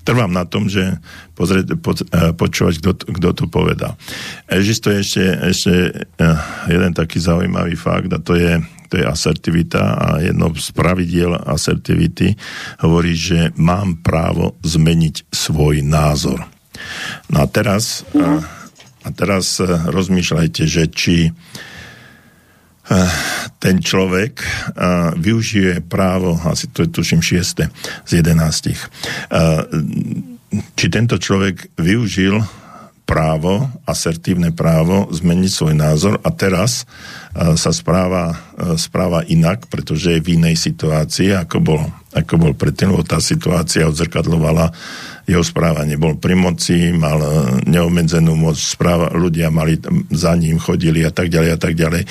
[0.07, 1.03] trvám na tom, že
[1.35, 1.91] pozrieť, po,
[2.39, 2.79] počúvať,
[3.11, 3.99] kto, to povedal.
[4.47, 5.73] Existuje ešte, ešte
[6.71, 8.55] jeden taký zaujímavý fakt a to je,
[8.87, 12.39] to je asertivita a jedno z pravidiel asertivity
[12.79, 16.39] hovorí, že mám právo zmeniť svoj názor.
[17.27, 18.56] No a teraz uh, a
[19.13, 21.33] teraz eh, rozmýšľajte, že či eh,
[23.61, 24.47] ten človek eh,
[25.15, 27.67] využije právo, asi to je tuším 6.
[28.07, 28.73] z 11.
[30.47, 32.39] Či tento človek využil
[33.03, 36.87] právo, asertívne právo zmeniť svoj názor a teraz
[37.35, 38.35] sa správa,
[38.75, 41.81] správa inak, pretože je v inej situácii, ako bol,
[42.15, 44.71] ako bol predtým, lebo tá situácia odzrkadlovala
[45.27, 45.99] jeho správanie.
[45.99, 47.29] Bol pri moci, mal e,
[47.67, 49.75] neobmedzenú moc, správa, ľudia mali
[50.07, 52.07] za ním, chodili a tak ďalej a tak ďalej.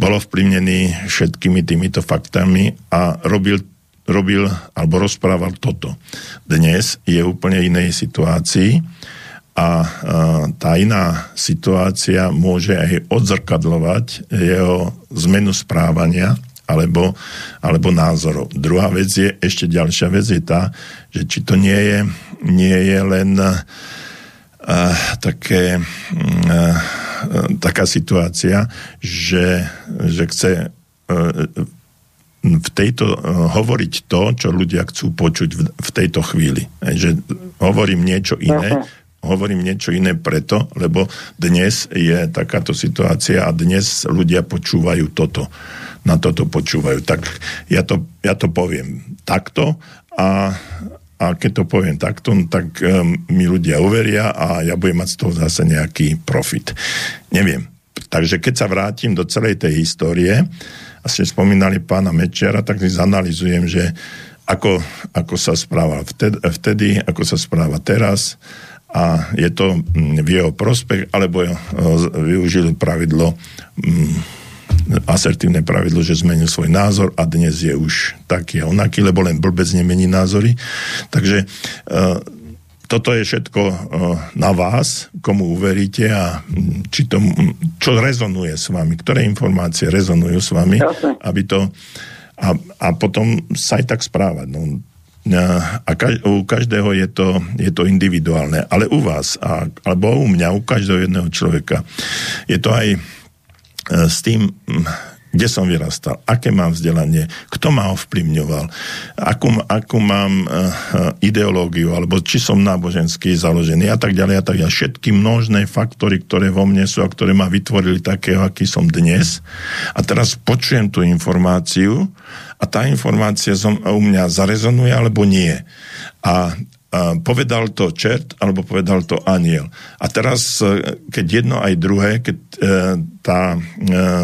[0.00, 3.60] Bol ovplyvnený všetkými týmito faktami a robil
[4.04, 4.44] robil
[4.76, 5.96] alebo rozprával toto.
[6.44, 8.84] Dnes je úplne inej situácii
[9.56, 9.88] a e,
[10.56, 17.12] tá iná situácia môže aj odzrkadlovať jeho zmenu správania alebo,
[17.60, 18.48] alebo názorov.
[18.56, 20.72] Druhá vec je, ešte ďalšia vec je tá,
[21.12, 21.98] že či to nie je,
[22.44, 23.60] nie je len uh,
[25.20, 26.76] také, uh,
[27.60, 28.68] taká situácia,
[29.04, 29.68] že,
[30.08, 31.32] že chce uh,
[32.44, 36.64] v tejto, uh, hovoriť to, čo ľudia chcú počuť v, v tejto chvíli.
[36.80, 37.20] Že
[37.60, 38.84] hovorím niečo iné,
[39.20, 45.48] hovorím niečo iné preto, lebo dnes je takáto situácia a dnes ľudia počúvajú toto
[46.04, 47.00] na toto počúvajú.
[47.04, 47.20] Tak
[47.72, 49.80] ja to, ja to poviem takto
[50.14, 50.52] a,
[51.18, 55.08] a keď to poviem takto, no tak um, mi ľudia uveria a ja budem mať
[55.10, 56.76] z toho zase nejaký profit.
[57.32, 57.66] Neviem.
[58.08, 60.44] Takže keď sa vrátim do celej tej histórie,
[61.04, 63.92] a ste spomínali pána Mečera, tak si zanalizujem, že
[64.48, 64.80] ako,
[65.12, 68.40] ako sa správa vtedy, vtedy, ako sa správa teraz
[68.88, 69.84] a je to
[70.24, 71.44] v jeho prospech, alebo
[72.14, 73.36] využil pravidlo
[75.08, 79.40] asertívne pravidlo, že zmenil svoj názor a dnes je už taký a onaký, lebo len
[79.40, 80.56] blbec nemení názory.
[81.08, 81.48] Takže
[82.84, 83.62] toto je všetko
[84.36, 86.44] na vás, komu uveríte a
[86.92, 87.16] či to,
[87.80, 90.78] čo rezonuje s vami, ktoré informácie rezonujú s vami,
[91.24, 91.72] aby to
[92.34, 92.50] a,
[92.82, 94.50] a potom sa aj tak správať.
[94.50, 94.74] No,
[95.86, 100.28] a kaž, u každého je to, je to individuálne, ale u vás, a, alebo u
[100.28, 101.80] mňa, u každého jedného človeka,
[102.44, 102.98] je to aj e,
[103.90, 104.52] s tým,
[105.34, 108.70] kde som vyrastal, aké mám vzdelanie, kto ma ovplyvňoval,
[109.18, 110.70] akú, akú mám uh,
[111.18, 114.74] ideológiu, alebo či som náboženský založený a tak ďalej a tak ďalej.
[114.78, 119.42] Všetky množné faktory, ktoré vo mne sú a ktoré ma vytvorili takého, aký som dnes.
[119.90, 122.06] A teraz počujem tú informáciu
[122.62, 125.58] a tá informácia som, u mňa zarezonuje alebo nie.
[126.22, 126.54] A
[127.24, 129.66] povedal to čert alebo povedal to aniel.
[129.98, 132.58] A teraz, e, keď jedno aj druhé, keď e,
[133.24, 133.58] tá e,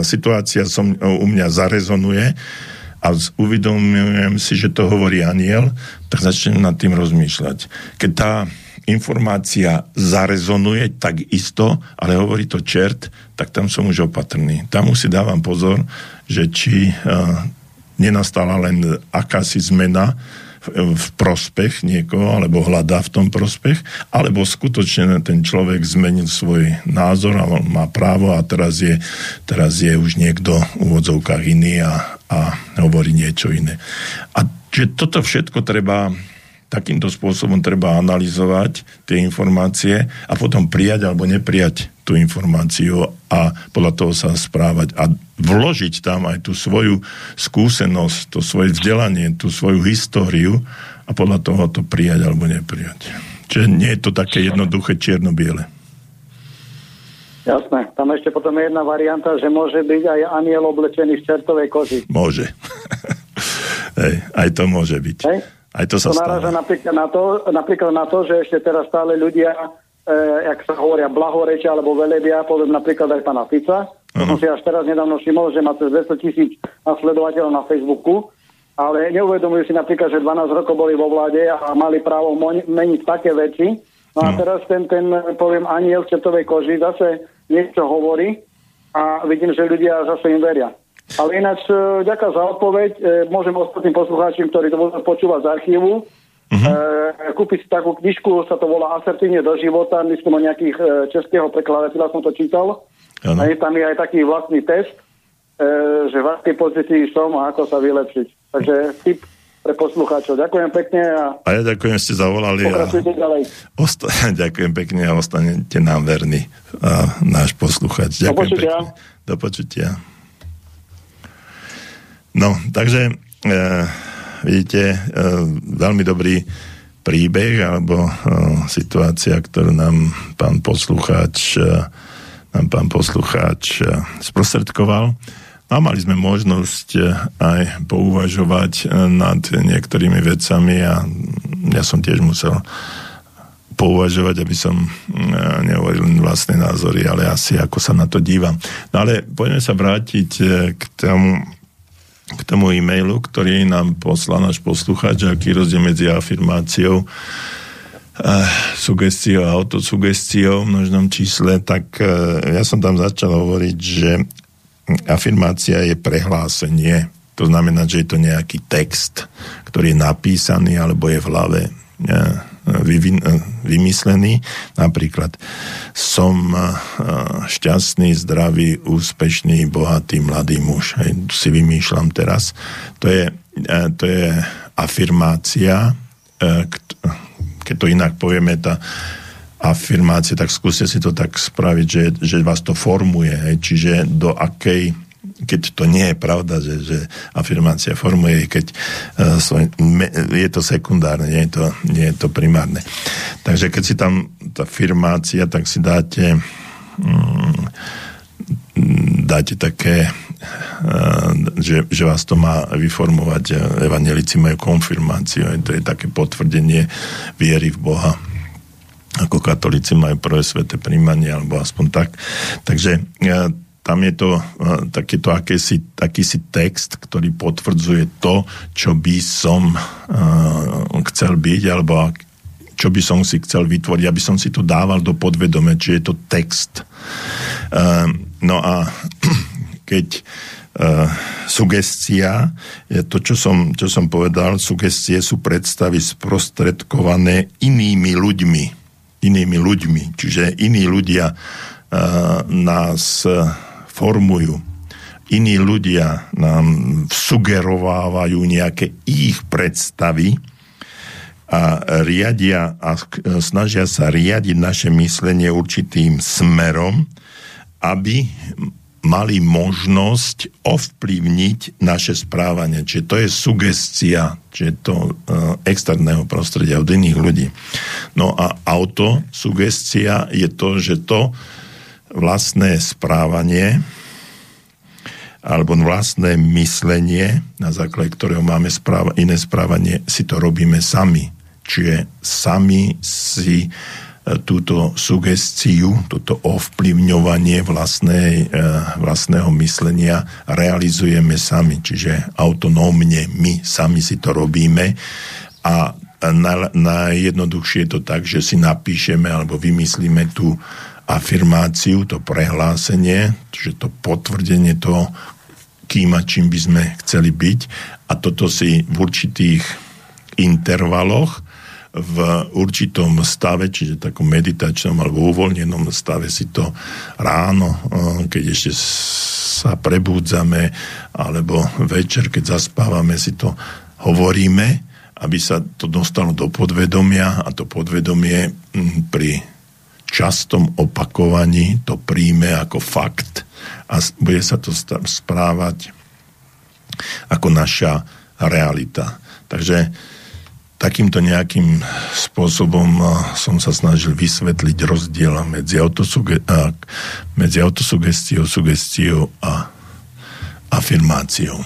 [0.07, 2.37] situácia som, u mňa zarezonuje
[3.01, 3.09] a
[3.41, 5.73] uvedomujem si, že to hovorí aniel,
[6.12, 7.59] tak začnem nad tým rozmýšľať.
[7.97, 8.45] Keď tá
[8.85, 14.68] informácia zarezonuje tak isto, ale hovorí to čert, tak tam som už opatrný.
[14.68, 15.81] Tam už si dávam pozor,
[16.29, 16.93] že či
[18.01, 20.16] nenastala len akási zmena,
[20.69, 23.81] v prospech niekoho, alebo hľadá v tom prospech,
[24.13, 29.01] alebo skutočne ten človek zmenil svoj názor a má právo a teraz je,
[29.49, 32.39] teraz je už niekto v úvodzovkách iný a, a
[32.77, 33.81] hovorí niečo iné.
[34.37, 36.13] A že toto všetko treba
[36.71, 43.93] takýmto spôsobom treba analyzovať tie informácie a potom prijať alebo neprijať tú informáciu a podľa
[43.95, 45.07] toho sa správať a
[45.39, 46.99] vložiť tam aj tú svoju
[47.39, 50.59] skúsenosť, to svoje vzdelanie, tú svoju históriu
[51.07, 53.15] a podľa toho to prijať alebo neprijať.
[53.47, 55.71] Čiže nie je to také jednoduché čierno-biele.
[57.47, 57.95] Jasné.
[57.95, 61.99] Tam ešte potom je jedna varianta, že môže byť aj aniel oblečený v čertovej koži.
[62.11, 62.51] Môže.
[64.03, 65.19] Hej, aj to môže byť.
[65.31, 65.39] Hej?
[65.71, 69.15] Aj to sa to naráža napríklad na to, napríklad na to, že ešte teraz stále
[69.15, 69.55] ľudia,
[70.45, 73.87] jak sa hovoria, blahorečia alebo velebia, poviem napríklad aj pána Fica.
[73.87, 74.27] Uh-huh.
[74.27, 76.51] Som si až teraz nedávno všimol, že má cez 200 tisíc
[76.83, 78.31] nasledovateľov na Facebooku,
[78.75, 82.35] ale neuvedomujú si napríklad, že 12 rokov boli vo vláde a mali právo
[82.67, 83.79] meniť také veci.
[84.15, 84.39] No a uh-huh.
[84.43, 85.07] teraz ten, ten,
[85.39, 88.43] poviem, aniel v četovej koži zase niečo hovorí
[88.91, 90.75] a vidím, že ľudia zase im veria.
[91.19, 92.93] Ale ináč, e, ďakujem za odpoveď.
[92.99, 93.03] E,
[93.35, 95.91] môžem ostatným poslucháčom, ktorí to budú počúvať z archívu,
[96.51, 97.34] uh-huh.
[97.38, 100.76] kúpiť si takú knižku, sa to volá Asertívne do života, myslím o nejakých
[101.14, 102.84] českého prekladateľa som to čítal.
[103.22, 103.38] Ano.
[103.40, 104.92] A je tam je aj taký vlastný test,
[106.09, 108.26] že v akej pozícii som a ako sa vylepšiť.
[108.51, 108.74] Takže
[109.05, 109.20] tip
[109.61, 110.40] pre poslucháčov.
[110.40, 111.03] Ďakujem pekne.
[111.05, 112.64] A, a ja ďakujem, ste zavolali.
[112.64, 113.44] A ďalej.
[113.76, 114.09] Osta-
[114.42, 116.48] ďakujem pekne a ostanete nám verní,
[116.80, 118.24] a náš poslucháč.
[118.24, 118.72] Ďakujem Do počutia.
[118.72, 118.88] Pekne.
[119.28, 119.88] Do počutia.
[122.30, 123.11] No, takže
[123.44, 123.57] e,
[124.45, 124.99] vidíte, e,
[125.76, 126.43] veľmi dobrý
[127.01, 128.11] príbeh alebo e,
[128.68, 131.88] situácia, ktorú nám pán poslucháč e,
[132.51, 133.78] nám pán poslucháč
[134.18, 135.14] sprostredkoval.
[135.70, 136.99] A mali sme možnosť
[137.38, 141.07] aj pouvažovať nad niektorými vecami a
[141.70, 142.59] ja som tiež musel
[143.78, 144.74] pouvažovať, aby som
[145.62, 148.59] nehovoril vlastné názory, ale asi ako sa na to dívam.
[148.91, 150.30] No ale poďme sa vrátiť
[150.74, 151.38] k tomu,
[152.31, 157.09] k tomu e-mailu, ktorý nám poslal náš poslucháč, aký rozdiel medzi afirmáciou, uh,
[158.78, 164.11] sugestiou a autosugestiou v množnom čísle, tak uh, ja som tam začal hovoriť, že
[165.07, 167.11] afirmácia je prehlásenie.
[167.39, 169.26] To znamená, že je to nejaký text,
[169.66, 171.62] ktorý je napísaný alebo je v hlave.
[172.71, 172.87] Uh,
[173.66, 174.39] vymyslený.
[174.79, 175.35] Napríklad
[175.91, 176.55] som
[177.51, 180.95] šťastný, zdravý, úspešný, bohatý, mladý muž.
[181.03, 182.55] Hej, si vymýšľam teraz.
[183.03, 183.35] To je,
[183.99, 184.31] to je
[184.79, 185.93] afirmácia,
[187.62, 188.79] keď to inak povieme, tá
[189.61, 193.61] afirmácia, tak skúste si to tak spraviť, že, že vás to formuje.
[193.61, 196.99] Čiže do akej keď to nie je pravda, že, že
[197.37, 202.29] afirmácia formuje, keď uh, svoj, me, je to sekundárne, nie je to, nie je to
[202.33, 202.81] primárne.
[203.45, 206.41] Takže keď si tam tá afirmácia, tak si dáte
[207.01, 207.68] um,
[209.29, 216.09] dáte také uh, že, že vás to má vyformovať evanelici majú konfirmáciu to je také
[216.09, 216.89] potvrdenie
[217.37, 218.16] viery v Boha
[219.21, 222.14] ako katolíci majú prvé sveté príjmanie, alebo aspoň tak.
[222.62, 223.51] Takže uh,
[223.91, 230.86] tam je to uh, takýto akési, takýsi text, ktorý potvrdzuje to, čo by som uh,
[231.11, 232.14] chcel byť, alebo
[232.78, 236.07] čo by som si chcel vytvoriť, aby som si to dával do podvedome, či je
[236.07, 236.86] to text.
[237.74, 238.86] Um, no a
[239.91, 240.22] keď
[241.51, 242.55] sugestia,
[242.88, 248.64] je to, čo som, čo som povedal, sugestie sú predstavy sprostredkované inými ľuďmi.
[249.20, 250.03] Inými ľuďmi.
[250.14, 251.36] Čiže iní ľudia
[252.49, 253.26] nás
[254.01, 254.57] formujú.
[255.30, 256.66] Iní ľudia nám
[257.12, 260.40] sugerovávajú nejaké ich predstavy,
[261.51, 262.94] a riadia a
[263.42, 267.11] snažia sa riadiť naše myslenie určitým smerom,
[267.82, 268.30] aby
[269.03, 272.84] mali možnosť ovplyvniť naše správanie.
[272.84, 277.46] Čiže to je sugestia, čiže to uh, externého prostredia od iných ľudí.
[278.14, 281.32] No a autosugestia je to, že to
[282.11, 283.81] vlastné správanie
[285.41, 291.33] alebo vlastné myslenie, na základe ktorého máme správa, iné správanie, si to robíme sami
[291.71, 293.69] Čiže sami si e,
[294.43, 298.51] túto sugestiu, toto ovplyvňovanie vlastnej,
[298.99, 301.79] vlastného myslenia realizujeme sami.
[301.79, 304.99] Čiže autonómne my sami si to robíme
[305.63, 305.95] a
[306.77, 310.53] najjednoduchšie je to tak, že si napíšeme alebo vymyslíme tú
[311.11, 315.11] afirmáciu, to prehlásenie, čiže to potvrdenie toho,
[315.91, 317.61] kým a čím by sme chceli byť.
[318.11, 319.63] A toto si v určitých
[320.39, 321.43] intervaloch
[321.91, 326.71] v určitom stave, čiže takom meditačnom alebo uvoľnenom stave si to
[327.19, 328.73] ráno, eh, keď ešte
[329.61, 330.71] sa prebúdzame,
[331.13, 333.53] alebo večer, keď zaspávame, si to
[334.07, 334.81] hovoríme,
[335.21, 337.45] aby sa to dostalo do podvedomia.
[337.45, 338.49] A to podvedomie
[339.13, 339.45] pri
[340.11, 343.47] častom opakovaní to príjme ako fakt
[343.91, 344.75] a bude sa to
[345.07, 345.95] správať
[347.33, 348.05] ako naša
[348.43, 349.19] realita.
[349.51, 349.91] Takže
[350.81, 351.85] takýmto nejakým
[352.17, 353.05] spôsobom
[353.37, 356.41] som sa snažil vysvetliť rozdiel medzi, autosuge-
[357.37, 359.69] medzi autosugestiou, sugestiou a
[360.73, 361.61] afirmáciou.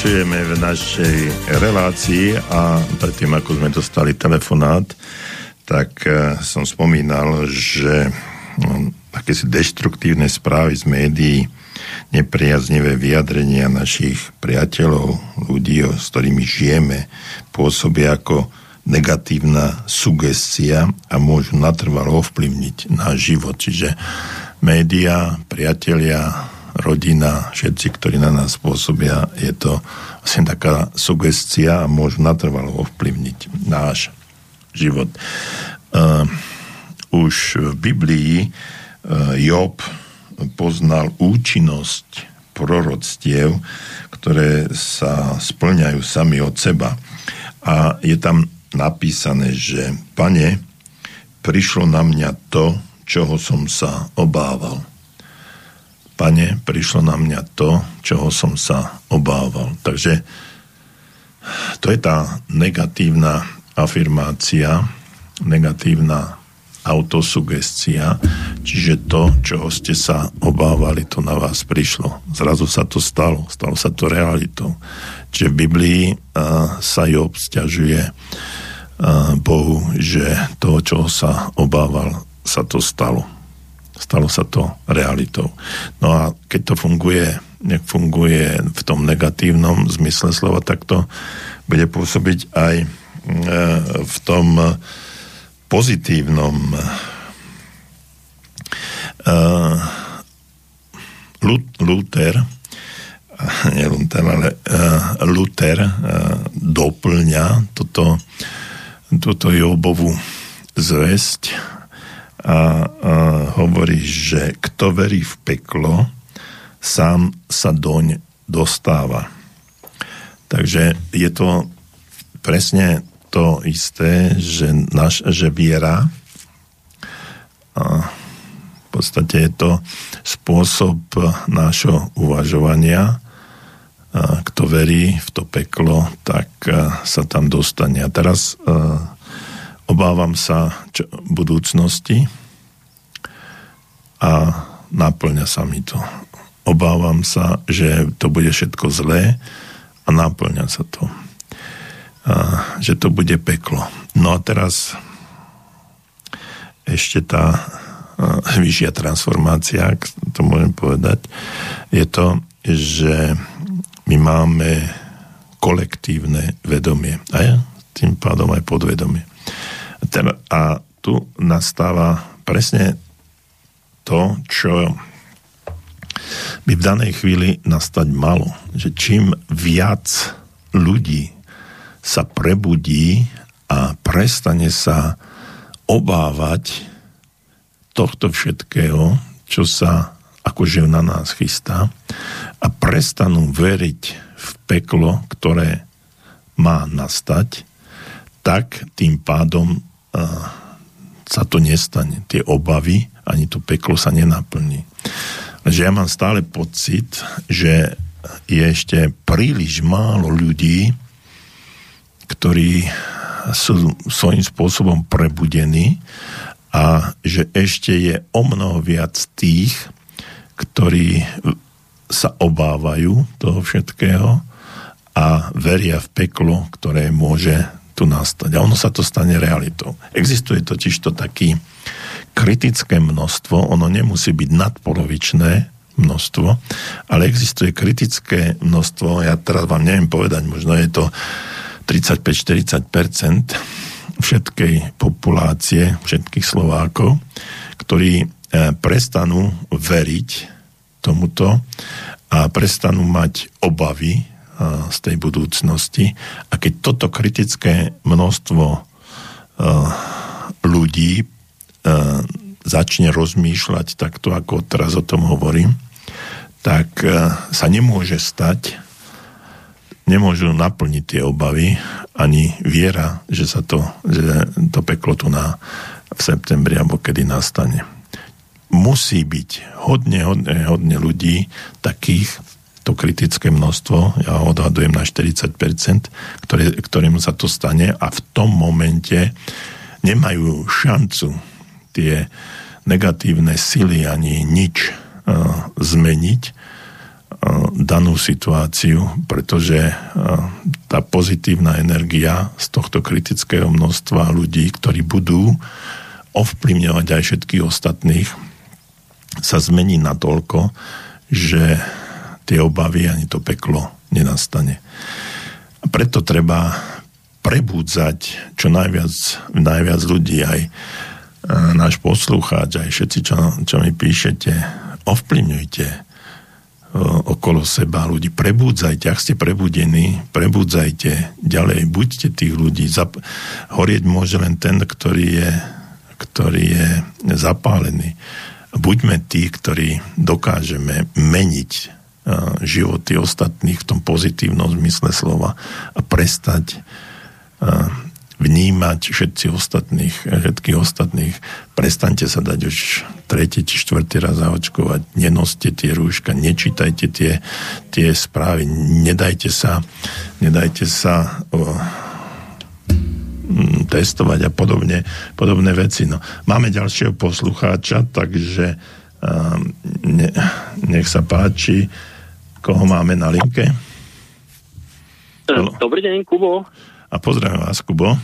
[0.00, 1.16] Pokračujeme v našej
[1.60, 4.88] relácii a predtým, ako sme dostali telefonát,
[5.68, 8.08] tak e, som spomínal, že
[8.64, 8.96] no,
[9.28, 11.38] si deštruktívne správy z médií,
[12.16, 15.20] nepriaznivé vyjadrenia našich priateľov,
[15.52, 17.04] ľudí, s ktorými žijeme,
[17.52, 18.48] pôsobia ako
[18.88, 23.60] negatívna sugestia a môžu natrvalo ovplyvniť náš život.
[23.60, 24.00] Čiže
[24.64, 29.82] média, priatelia, rodina, všetci, ktorí na nás pôsobia, je to
[30.22, 34.14] vlastne taká sugestia a môžu natrvalo ovplyvniť náš
[34.74, 35.10] život.
[35.90, 36.26] Uh,
[37.10, 39.82] už v Biblii uh, Job
[40.54, 43.56] poznal účinnosť proroctiev,
[44.20, 46.96] ktoré sa splňajú sami od seba.
[47.64, 50.60] A je tam napísané, že pane,
[51.40, 52.76] prišlo na mňa to,
[53.08, 54.84] čoho som sa obával.
[56.20, 59.72] Pane, prišlo na mňa to, čoho som sa obával.
[59.80, 60.20] Takže
[61.80, 63.40] to je tá negatívna
[63.72, 64.84] afirmácia,
[65.40, 66.36] negatívna
[66.84, 68.20] autosugestia,
[68.60, 72.20] čiže to, čoho ste sa obávali, to na vás prišlo.
[72.36, 74.76] Zrazu sa to stalo, stalo sa to realitou.
[75.32, 82.60] Čiže v Biblii uh, sa Job stiažuje uh, Bohu, že to, čoho sa obával, sa
[82.60, 83.39] to stalo.
[84.00, 85.52] Stalo sa to realitou.
[86.00, 87.36] No a keď to funguje,
[87.84, 91.04] funguje v tom negatívnom zmysle slova, tak to
[91.68, 92.86] bude pôsobiť aj e,
[94.00, 94.56] v tom
[95.68, 96.82] pozitívnom e,
[101.84, 102.34] Luther
[103.76, 105.78] nie Luther, ale e, Luther
[106.56, 108.20] doplňa toto,
[109.20, 110.12] toto Jobovú
[110.76, 111.52] zväzť
[112.40, 112.60] a, a
[113.60, 116.08] hovorí, že kto verí v peklo,
[116.80, 119.28] sám sa doň dostáva.
[120.50, 121.68] Takže je to
[122.40, 126.10] presne to isté, že, naš, že viera
[127.78, 129.70] a v podstate je to
[130.26, 130.98] spôsob
[131.46, 133.22] nášho uvažovania.
[134.10, 136.50] A kto verí v to peklo, tak
[137.06, 138.02] sa tam dostane.
[138.02, 138.58] A teraz
[139.90, 142.30] obávam sa čo, budúcnosti
[144.22, 144.54] a
[144.94, 145.98] náplňa sa mi to.
[146.62, 149.42] Obávam sa, že to bude všetko zlé
[150.06, 151.10] a náplňa sa to.
[152.22, 152.34] A,
[152.78, 153.82] že to bude peklo.
[154.14, 154.94] No a teraz
[156.86, 157.58] ešte tá
[158.60, 160.04] vyššia transformácia, ak
[160.36, 161.24] to môžem povedať,
[161.88, 163.32] je to, že
[164.04, 164.84] my máme
[165.56, 167.16] kolektívne vedomie.
[167.32, 167.56] A ja
[167.96, 169.29] tým pádom aj podvedomie.
[170.50, 172.98] A tu nastáva presne
[174.04, 174.96] to, čo
[176.66, 178.50] by v danej chvíli nastať malo.
[178.76, 180.34] Že čím viac
[180.76, 181.32] ľudí
[182.00, 183.28] sa prebudí
[183.70, 185.20] a prestane sa
[185.86, 186.86] obávať
[187.92, 189.18] tohto všetkého,
[189.50, 190.14] čo sa
[190.46, 191.90] akože na nás chystá
[192.62, 194.02] a prestanú veriť
[194.40, 195.84] v peklo, ktoré
[196.56, 197.66] má nastať,
[198.40, 199.84] tak tým pádom
[201.30, 202.26] sa to nestane.
[202.26, 204.82] Tie obavy, ani to peklo sa nenaplní.
[205.62, 207.94] Že ja mám stále pocit, že
[208.50, 210.92] je ešte príliš málo ľudí,
[212.26, 212.84] ktorí
[213.56, 215.98] sú svojím spôsobom prebudení
[216.70, 219.74] a že ešte je o mnoho viac tých,
[220.54, 221.24] ktorí
[222.10, 224.42] sa obávajú toho všetkého
[225.16, 228.56] a veria v peklo, ktoré môže tu nastať.
[228.56, 229.92] A ono sa to stane realitou.
[230.16, 231.60] Existuje totiž to taký
[232.32, 235.68] kritické množstvo, ono nemusí byť nadpolovičné
[236.00, 236.48] množstvo,
[237.12, 241.04] ale existuje kritické množstvo, ja teraz vám neviem povedať, možno je to
[241.84, 243.52] 35-40%
[244.16, 247.20] všetkej populácie, všetkých Slovákov,
[247.76, 248.26] ktorí e,
[248.80, 250.30] prestanú veriť
[251.04, 251.60] tomuto
[252.30, 254.29] a prestanú mať obavy
[254.92, 256.12] z tej budúcnosti.
[256.52, 258.84] A keď toto kritické množstvo
[260.60, 261.24] ľudí
[262.60, 265.80] začne rozmýšľať takto, ako teraz o tom hovorím,
[266.60, 267.00] tak
[267.56, 268.76] sa nemôže stať,
[270.04, 271.80] nemôžu naplniť tie obavy,
[272.12, 275.56] ani viera, že sa to, že to peklo tu na,
[276.12, 277.80] v septembri alebo kedy nastane.
[278.68, 281.48] Musí byť hodne, hodne, hodne ľudí
[281.80, 282.44] takých,
[282.90, 286.10] to kritické množstvo, ja odhadujem na 40%,
[286.42, 289.30] ktoré, ktorým sa to stane a v tom momente
[290.02, 291.38] nemajú šancu
[291.94, 292.26] tie
[292.90, 296.58] negatívne sily ani nič uh, zmeniť
[297.72, 299.80] danú situáciu, pretože
[300.92, 305.56] tá pozitívna energia z tohto kritického množstva ľudí, ktorí budú
[306.36, 308.28] ovplyvňovať aj všetkých ostatných,
[309.40, 310.68] sa zmení na toľko,
[311.32, 311.80] že
[312.50, 314.82] tie obavy ani to peklo nenastane.
[315.80, 316.74] A preto treba
[317.46, 318.18] prebúdzať
[318.58, 319.14] čo najviac,
[319.54, 320.60] najviac ľudí, aj
[321.78, 324.52] náš poslucháč, aj všetci, čo, čo mi píšete,
[325.08, 325.86] ovplyvňujte
[327.30, 328.34] okolo seba ľudí.
[328.34, 332.90] Prebúdzajte, ak ste prebudení, prebúdzajte ďalej, buďte tých ľudí.
[332.90, 333.22] Zap-
[333.70, 335.50] horieť môže len ten, ktorý je,
[336.18, 336.86] ktorý je
[337.38, 338.18] zapálený.
[338.74, 341.99] Buďme tí, ktorí dokážeme meniť
[342.62, 345.58] životy ostatných v tom pozitívnom zmysle slova
[345.94, 346.80] a prestať
[348.40, 351.36] vnímať všetci ostatných, všetkých ostatných.
[351.76, 352.76] Prestaňte sa dať už
[353.28, 357.44] tretí či štvrtý raz zaočkovať, nenoste tie rúška, nečítajte tie,
[357.92, 358.64] tie správy,
[359.04, 359.84] nedajte sa,
[360.40, 361.76] nedajte sa o,
[363.44, 365.04] mm, testovať a podobne,
[365.36, 366.08] podobné veci.
[366.08, 366.18] No.
[366.48, 368.80] Máme ďalšieho poslucháča, takže
[369.20, 370.32] um, ne,
[370.88, 371.92] nech sa páči,
[372.60, 373.66] koho máme na linke.
[375.82, 376.62] Dobrý deň, Kubo.
[377.10, 378.14] A pozdravím vás, Kubo.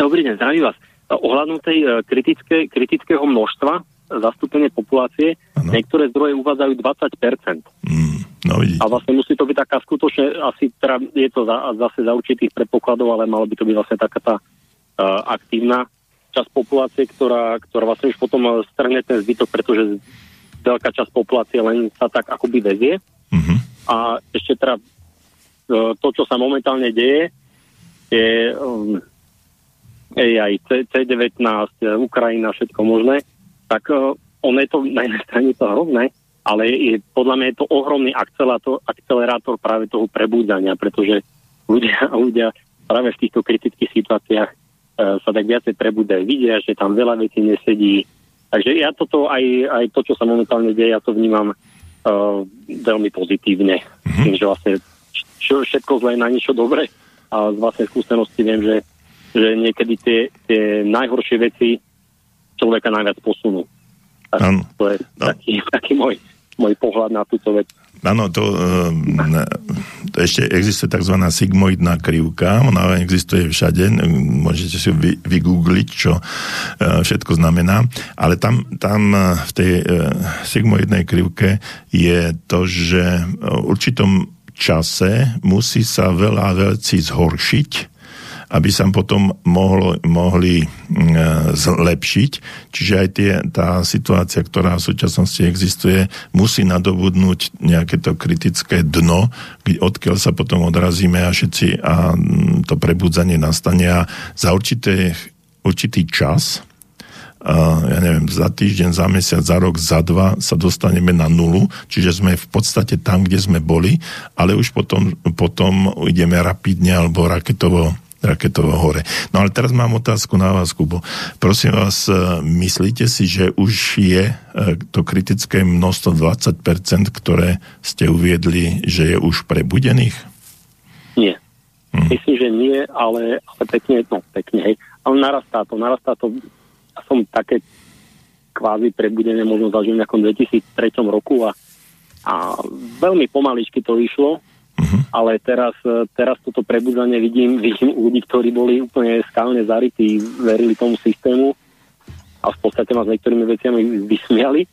[0.00, 0.76] Dobrý deň, zdravím vás.
[1.10, 5.70] Ohľadom tej e, kritické, kritického množstva zastúpenie populácie, ano.
[5.70, 7.62] niektoré zdroje uvádzajú 20%.
[7.86, 8.18] Mm,
[8.50, 12.12] no A vlastne musí to byť taká skutočne, asi teda je to za, zase za
[12.18, 15.86] určitých predpokladov, ale malo by to byť vlastne taká tá uh, aktívna
[16.34, 20.02] časť populácie, ktorá, ktorá vlastne už potom strhne ten zbytok, pretože
[20.62, 22.92] veľká časť populácie len sa tak akoby vezie.
[23.30, 23.58] Mm-hmm.
[23.90, 27.30] A ešte teda uh, to, čo sa momentálne deje,
[28.10, 28.98] je um,
[30.18, 31.38] aj C19,
[32.02, 33.22] Ukrajina, všetko možné,
[33.70, 36.04] tak uh, on je to na jednej strane to hrozné,
[36.42, 41.22] ale je, podľa mňa je to ohromný akcelerátor, akcelerátor práve toho prebúdania, pretože
[41.70, 42.50] ľudia, ľudia
[42.90, 47.38] práve v týchto kritických situáciách uh, sa tak viacej prebúdajú, vidia, že tam veľa vecí
[47.46, 48.02] nesedí.
[48.50, 51.54] Takže ja toto, aj, aj to, čo sa momentálne deje, ja to vnímam
[52.04, 53.80] uh, veľmi pozitívne.
[53.80, 54.24] Mm-hmm.
[54.24, 54.72] Tým, že vlastne
[55.40, 56.86] všetko zlé na niečo dobre
[57.30, 58.76] a z vlastnej skúsenosti viem, že,
[59.34, 61.68] že niekedy tie, tie najhoršie veci
[62.58, 63.64] človeka najviac posunú.
[64.30, 64.40] Tak
[64.78, 65.24] to je no.
[65.32, 66.14] taký, taký môj,
[66.60, 67.66] môj pohľad na túto vec.
[68.00, 68.56] Áno, to,
[70.08, 71.20] to ešte existuje tzv.
[71.28, 73.92] sigmoidná krivka, ona existuje všade,
[74.40, 76.22] môžete si vy, vygoogliť, čo e,
[77.04, 77.84] všetko znamená,
[78.16, 79.84] ale tam, tam e, v tej e,
[80.48, 81.60] sigmoidnej krivke
[81.92, 83.04] je to, že
[83.36, 87.99] v určitom čase musí sa veľa vecí zhoršiť,
[88.50, 92.32] aby sa potom mohlo, mohli mm, zlepšiť.
[92.74, 99.30] Čiže aj tie, tá situácia, ktorá v súčasnosti existuje, musí nadobudnúť nejaké to kritické dno,
[99.64, 104.00] odkiaľ sa potom odrazíme a všetci a mm, to prebudzanie nastane a
[104.34, 105.14] za určité,
[105.62, 106.66] určitý čas
[107.40, 112.20] ja neviem, za týždeň, za mesiac, za rok, za dva sa dostaneme na nulu, čiže
[112.20, 113.96] sme v podstate tam, kde sme boli,
[114.36, 119.02] ale už potom, potom ideme rapidne alebo raketovo raketovo hore.
[119.32, 121.00] No ale teraz mám otázku na vás, Kubo.
[121.40, 122.14] Prosím vás, e,
[122.44, 124.34] myslíte si, že už je e,
[124.92, 126.60] to kritické množstvo 20%,
[127.10, 130.16] ktoré ste uviedli, že je už prebudených?
[131.16, 131.40] Nie.
[131.96, 132.08] Hm.
[132.12, 134.74] Myslím, že nie, ale, ale pekne, no pekne, hej.
[135.02, 136.30] Ale narastá to, narastá to
[137.08, 137.64] som také
[138.54, 141.56] kvázi prebudenie možno zažil v nejakom 2003 roku a,
[142.28, 142.60] a
[143.00, 144.44] veľmi pomaličky to išlo,
[144.80, 145.00] uh-huh.
[145.12, 145.76] ale teraz,
[146.16, 151.52] teraz toto prebudzanie vidím, vidím u ľudí, ktorí boli úplne skálne zarytí, verili tomu systému
[152.40, 154.64] a v podstate ma s niektorými veciami vysmiali.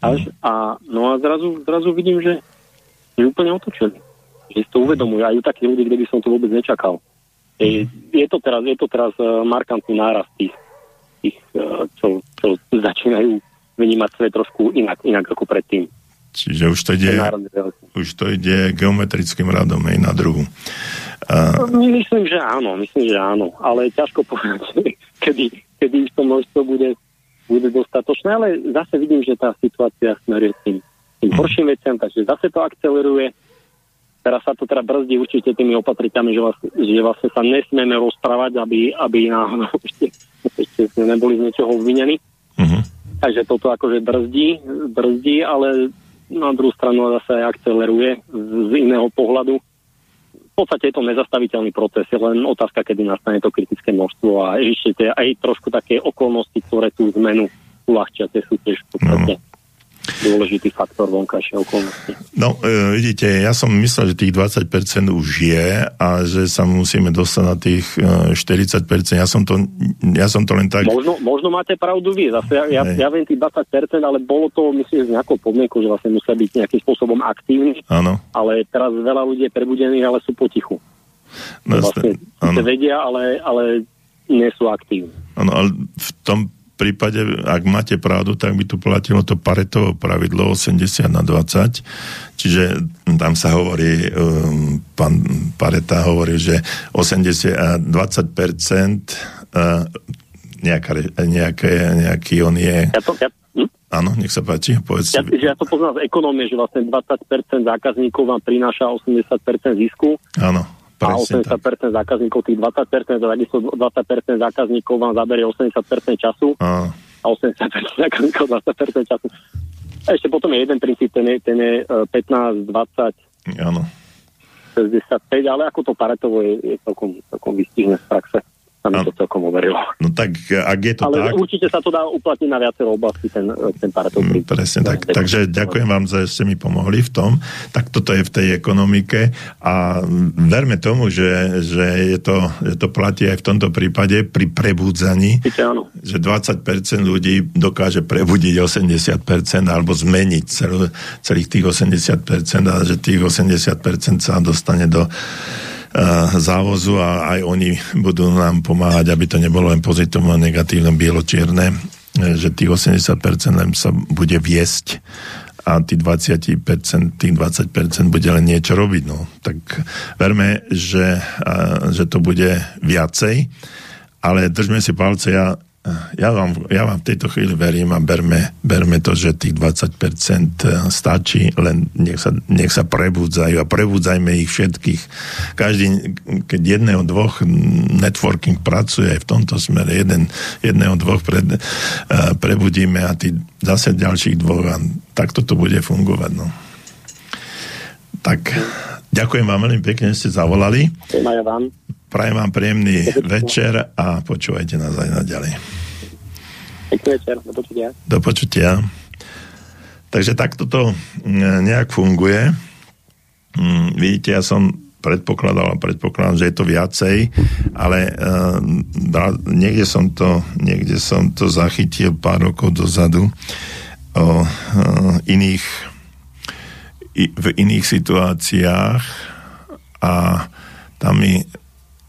[0.00, 0.32] Až, mhm.
[0.40, 0.52] a,
[0.88, 2.40] no a zrazu, zrazu vidím, že,
[3.20, 4.00] že úplne otočili.
[4.50, 5.20] Že si to uvedomujú.
[5.22, 6.98] Aj u takých ľudí, kde by som to vôbec nečakal.
[7.60, 7.84] Je,
[8.16, 10.56] je, to teraz, je to teraz uh, markantný nárast tých,
[11.20, 13.36] tých, eh, čo, čo začínajú
[13.76, 15.84] vnímať svet trošku inak, inak ako predtým.
[16.30, 17.18] Čiže už to ide,
[17.98, 20.46] už to ide geometrickým radom aj na druhu.
[21.26, 21.58] A...
[21.74, 25.50] Myslím, že áno, myslím, že áno, ale ťažko povedať, kedy,
[25.82, 26.88] kedy už to množstvo bude,
[27.50, 30.76] bude dostatočné, ale zase vidím, že tá situácia smeruje tým,
[31.18, 31.38] tým hm.
[31.38, 33.34] horším veciam, takže zase to akceleruje
[34.20, 38.60] Teraz sa to teda brzdí určite tými opatriťami, že, vlastne, že vlastne sa nesmieme rozprávať,
[38.60, 40.12] aby, aby náhodou ešte,
[40.60, 42.20] ešte sme neboli z niečoho obvinení.
[42.60, 42.84] Uh-huh.
[43.24, 44.60] Takže toto akože brzdí,
[44.92, 45.88] brzdí, ale
[46.30, 49.58] na druhú stranu zase akceleruje z, iného pohľadu.
[50.30, 54.60] V podstate je to nezastaviteľný proces, je len otázka, kedy nastane to kritické množstvo a
[54.62, 57.50] ešte aj trošku také okolnosti, ktoré tú zmenu
[57.88, 59.34] uľahčia, tie sú tiež v podstate.
[59.36, 59.49] Uh-huh
[60.20, 62.12] dôležitý faktor vonkajšej okolnosti.
[62.36, 64.68] No, e, vidíte, ja som myslel, že tých 20%
[65.08, 69.16] už je a že sa musíme dostať na tých e, 40%.
[69.16, 69.60] Ja som to,
[70.14, 70.84] ja som to len tak...
[70.86, 72.28] Možno, možno máte pravdu vy.
[72.30, 75.88] Zase ja, ja, ja viem tých 20%, ale bolo to, myslím, z nejakou podmienkou, že
[75.88, 77.80] vlastne musia byť nejakým spôsobom aktívni.
[77.88, 78.20] Áno.
[78.36, 80.76] Ale teraz veľa ľudí je prebudených, ale sú potichu.
[81.62, 82.60] No, vlastne áno.
[82.66, 83.86] vedia, ale, ale
[84.26, 85.14] nie sú aktívni.
[85.38, 86.50] Áno, ale v tom
[86.80, 91.84] prípade, ak máte pravdu, tak by tu platilo to Paretovo pravidlo 80 na 20.
[92.40, 92.80] Čiže
[93.20, 95.20] tam sa hovorí, um, pán
[95.60, 96.64] Pareta hovorí, že
[96.96, 99.84] 80 a 20 uh,
[100.64, 100.92] nejaká,
[101.28, 102.88] nejaké, nejaký on je...
[102.88, 103.68] Ja to, ja, hm?
[103.92, 105.20] Áno, nech sa páči, povedzte.
[105.20, 110.16] Ja, že ja to poznám z ekonómie, že vlastne 20% zákazníkov vám prináša 80% zisku.
[110.40, 111.92] Áno a 80% tak.
[111.96, 115.80] zákazníkov, tých 20%, takisto 20% zákazníkov vám zaberie 80%
[116.20, 116.92] času a,
[117.24, 119.26] a 80% zákazníkov 20% času.
[120.08, 123.82] A ešte potom je jeden princíp, ten je, ten je 15, 20, Áno.
[124.76, 128.38] 65, ale ako to paretovo je, je celkom, celkom vystihne z praxe
[128.80, 129.76] sa mi to celkom overilo.
[130.00, 131.36] No tak, ak je to Ale tak...
[131.36, 135.04] určite sa to dá uplatniť na viacero oblasti, ten, ten Paretov mm, Presne tak.
[135.04, 137.30] Takže ďakujem vám, že ste mi pomohli v tom.
[137.76, 140.00] Tak toto je v tej ekonomike a
[140.32, 145.44] verme tomu, že, že je to, že to platí aj v tomto prípade pri prebudzaní,
[146.00, 146.64] že 20%
[147.04, 149.20] ľudí dokáže prebudiť 80%
[149.68, 150.88] alebo zmeniť cel,
[151.20, 155.04] celých tých 80% a že tých 80% sa dostane do
[156.38, 161.74] závozu a aj oni budú nám pomáhať, aby to nebolo len pozitívne, negatívne, bielo-čierne,
[162.14, 165.02] že tých 80% len sa bude viesť
[165.66, 169.02] a tých 20%, tých 20% bude len niečo robiť.
[169.04, 169.28] No.
[169.42, 169.56] Tak
[170.16, 171.20] verme, že,
[171.92, 173.50] že to bude viacej,
[174.24, 175.58] ale držme si palce, ja
[176.20, 180.92] ja vám, ja vám v tejto chvíli verím a berme, berme to, že tých 20%
[180.92, 185.02] stačí, len nech sa, nech sa prebudzajú a prebudzajme ich všetkých.
[185.56, 185.86] Každý,
[186.44, 187.40] keď jedného, dvoch
[187.96, 190.28] networking pracuje aj v tomto smere, jeden,
[190.60, 193.32] jedného, dvoch pred, uh, prebudíme a tí
[193.64, 194.76] zase ďalších dvoch a
[195.16, 196.30] takto to bude fungovať.
[196.36, 196.44] No.
[198.20, 198.52] Tak
[199.16, 200.92] ďakujem vám veľmi pekne, že ste zavolali.
[201.08, 201.72] Ďakujem vám.
[202.10, 205.52] Prajem vám príjemný večer a počúvajte nás aj naďalej.
[206.90, 207.86] Pekný večer, do počutia.
[208.10, 208.70] Do počutia.
[210.10, 210.90] Takže takto to
[211.22, 212.50] mm, nejak funguje.
[213.54, 217.16] Mm, vidíte, ja som predpokladal a predpokladám, že je to viacej,
[217.72, 218.58] ale uh,
[219.48, 223.32] niekde som to niekde som to zachytil pár rokov dozadu
[224.12, 225.64] o uh, iných
[227.16, 229.02] i, v iných situáciách
[230.04, 230.12] a
[231.00, 231.40] tam mi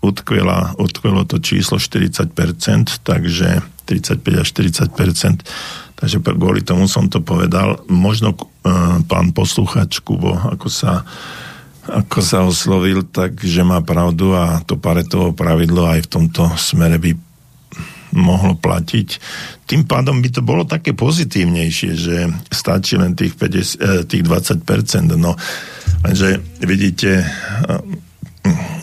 [0.01, 2.33] utkvela, utkvelo to číslo 40%,
[3.05, 5.45] takže 35 až 40%,
[5.97, 7.85] takže kvôli tomu som to povedal.
[7.85, 11.05] Možno uh, pán posluchač Kubo, ako sa
[11.81, 17.01] ako sa oslovil, tak že má pravdu a to paretovo pravidlo aj v tomto smere
[17.01, 17.17] by
[18.13, 19.07] mohlo platiť.
[19.65, 22.15] Tým pádom by to bolo také pozitívnejšie, že
[22.51, 25.15] stačí len tých, 50, eh, tých 20%.
[25.15, 25.33] No,
[26.05, 27.23] lenže vidíte,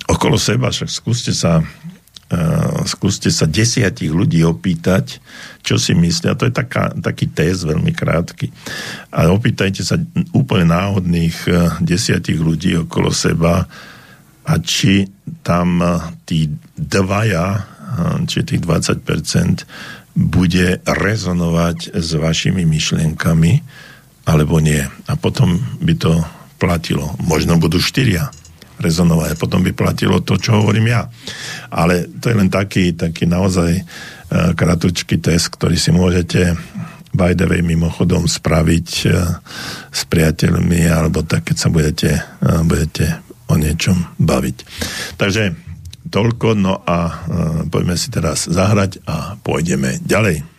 [0.08, 5.20] okolo seba, však skúste sa uh, skúste sa desiatich ľudí opýtať,
[5.60, 6.36] čo si myslia.
[6.36, 8.48] To je taká, taký test veľmi krátky.
[9.12, 10.00] A opýtajte sa
[10.32, 13.68] úplne náhodných uh, desiatich ľudí okolo seba
[14.48, 15.04] a či
[15.44, 17.76] tam uh, tí dvaja,
[18.28, 19.00] či tých 20%
[20.12, 23.52] bude rezonovať s vašimi myšlienkami
[24.28, 24.84] alebo nie.
[25.08, 26.12] A potom by to
[26.60, 27.16] platilo.
[27.24, 28.28] Možno budú štyria
[28.78, 29.38] rezonovať.
[29.38, 31.06] Potom by platilo to, čo hovorím ja.
[31.70, 36.56] Ale to je len taký, taký naozaj uh, kratučký test, ktorý si môžete
[37.08, 39.42] by the way mimochodom spraviť uh,
[39.90, 43.18] s priateľmi alebo tak, keď sa budete, uh, budete
[43.48, 44.56] o niečom baviť.
[45.16, 45.42] Takže
[46.08, 47.24] toľko, no a
[47.68, 50.57] poďme si teraz zahrať a pôjdeme ďalej.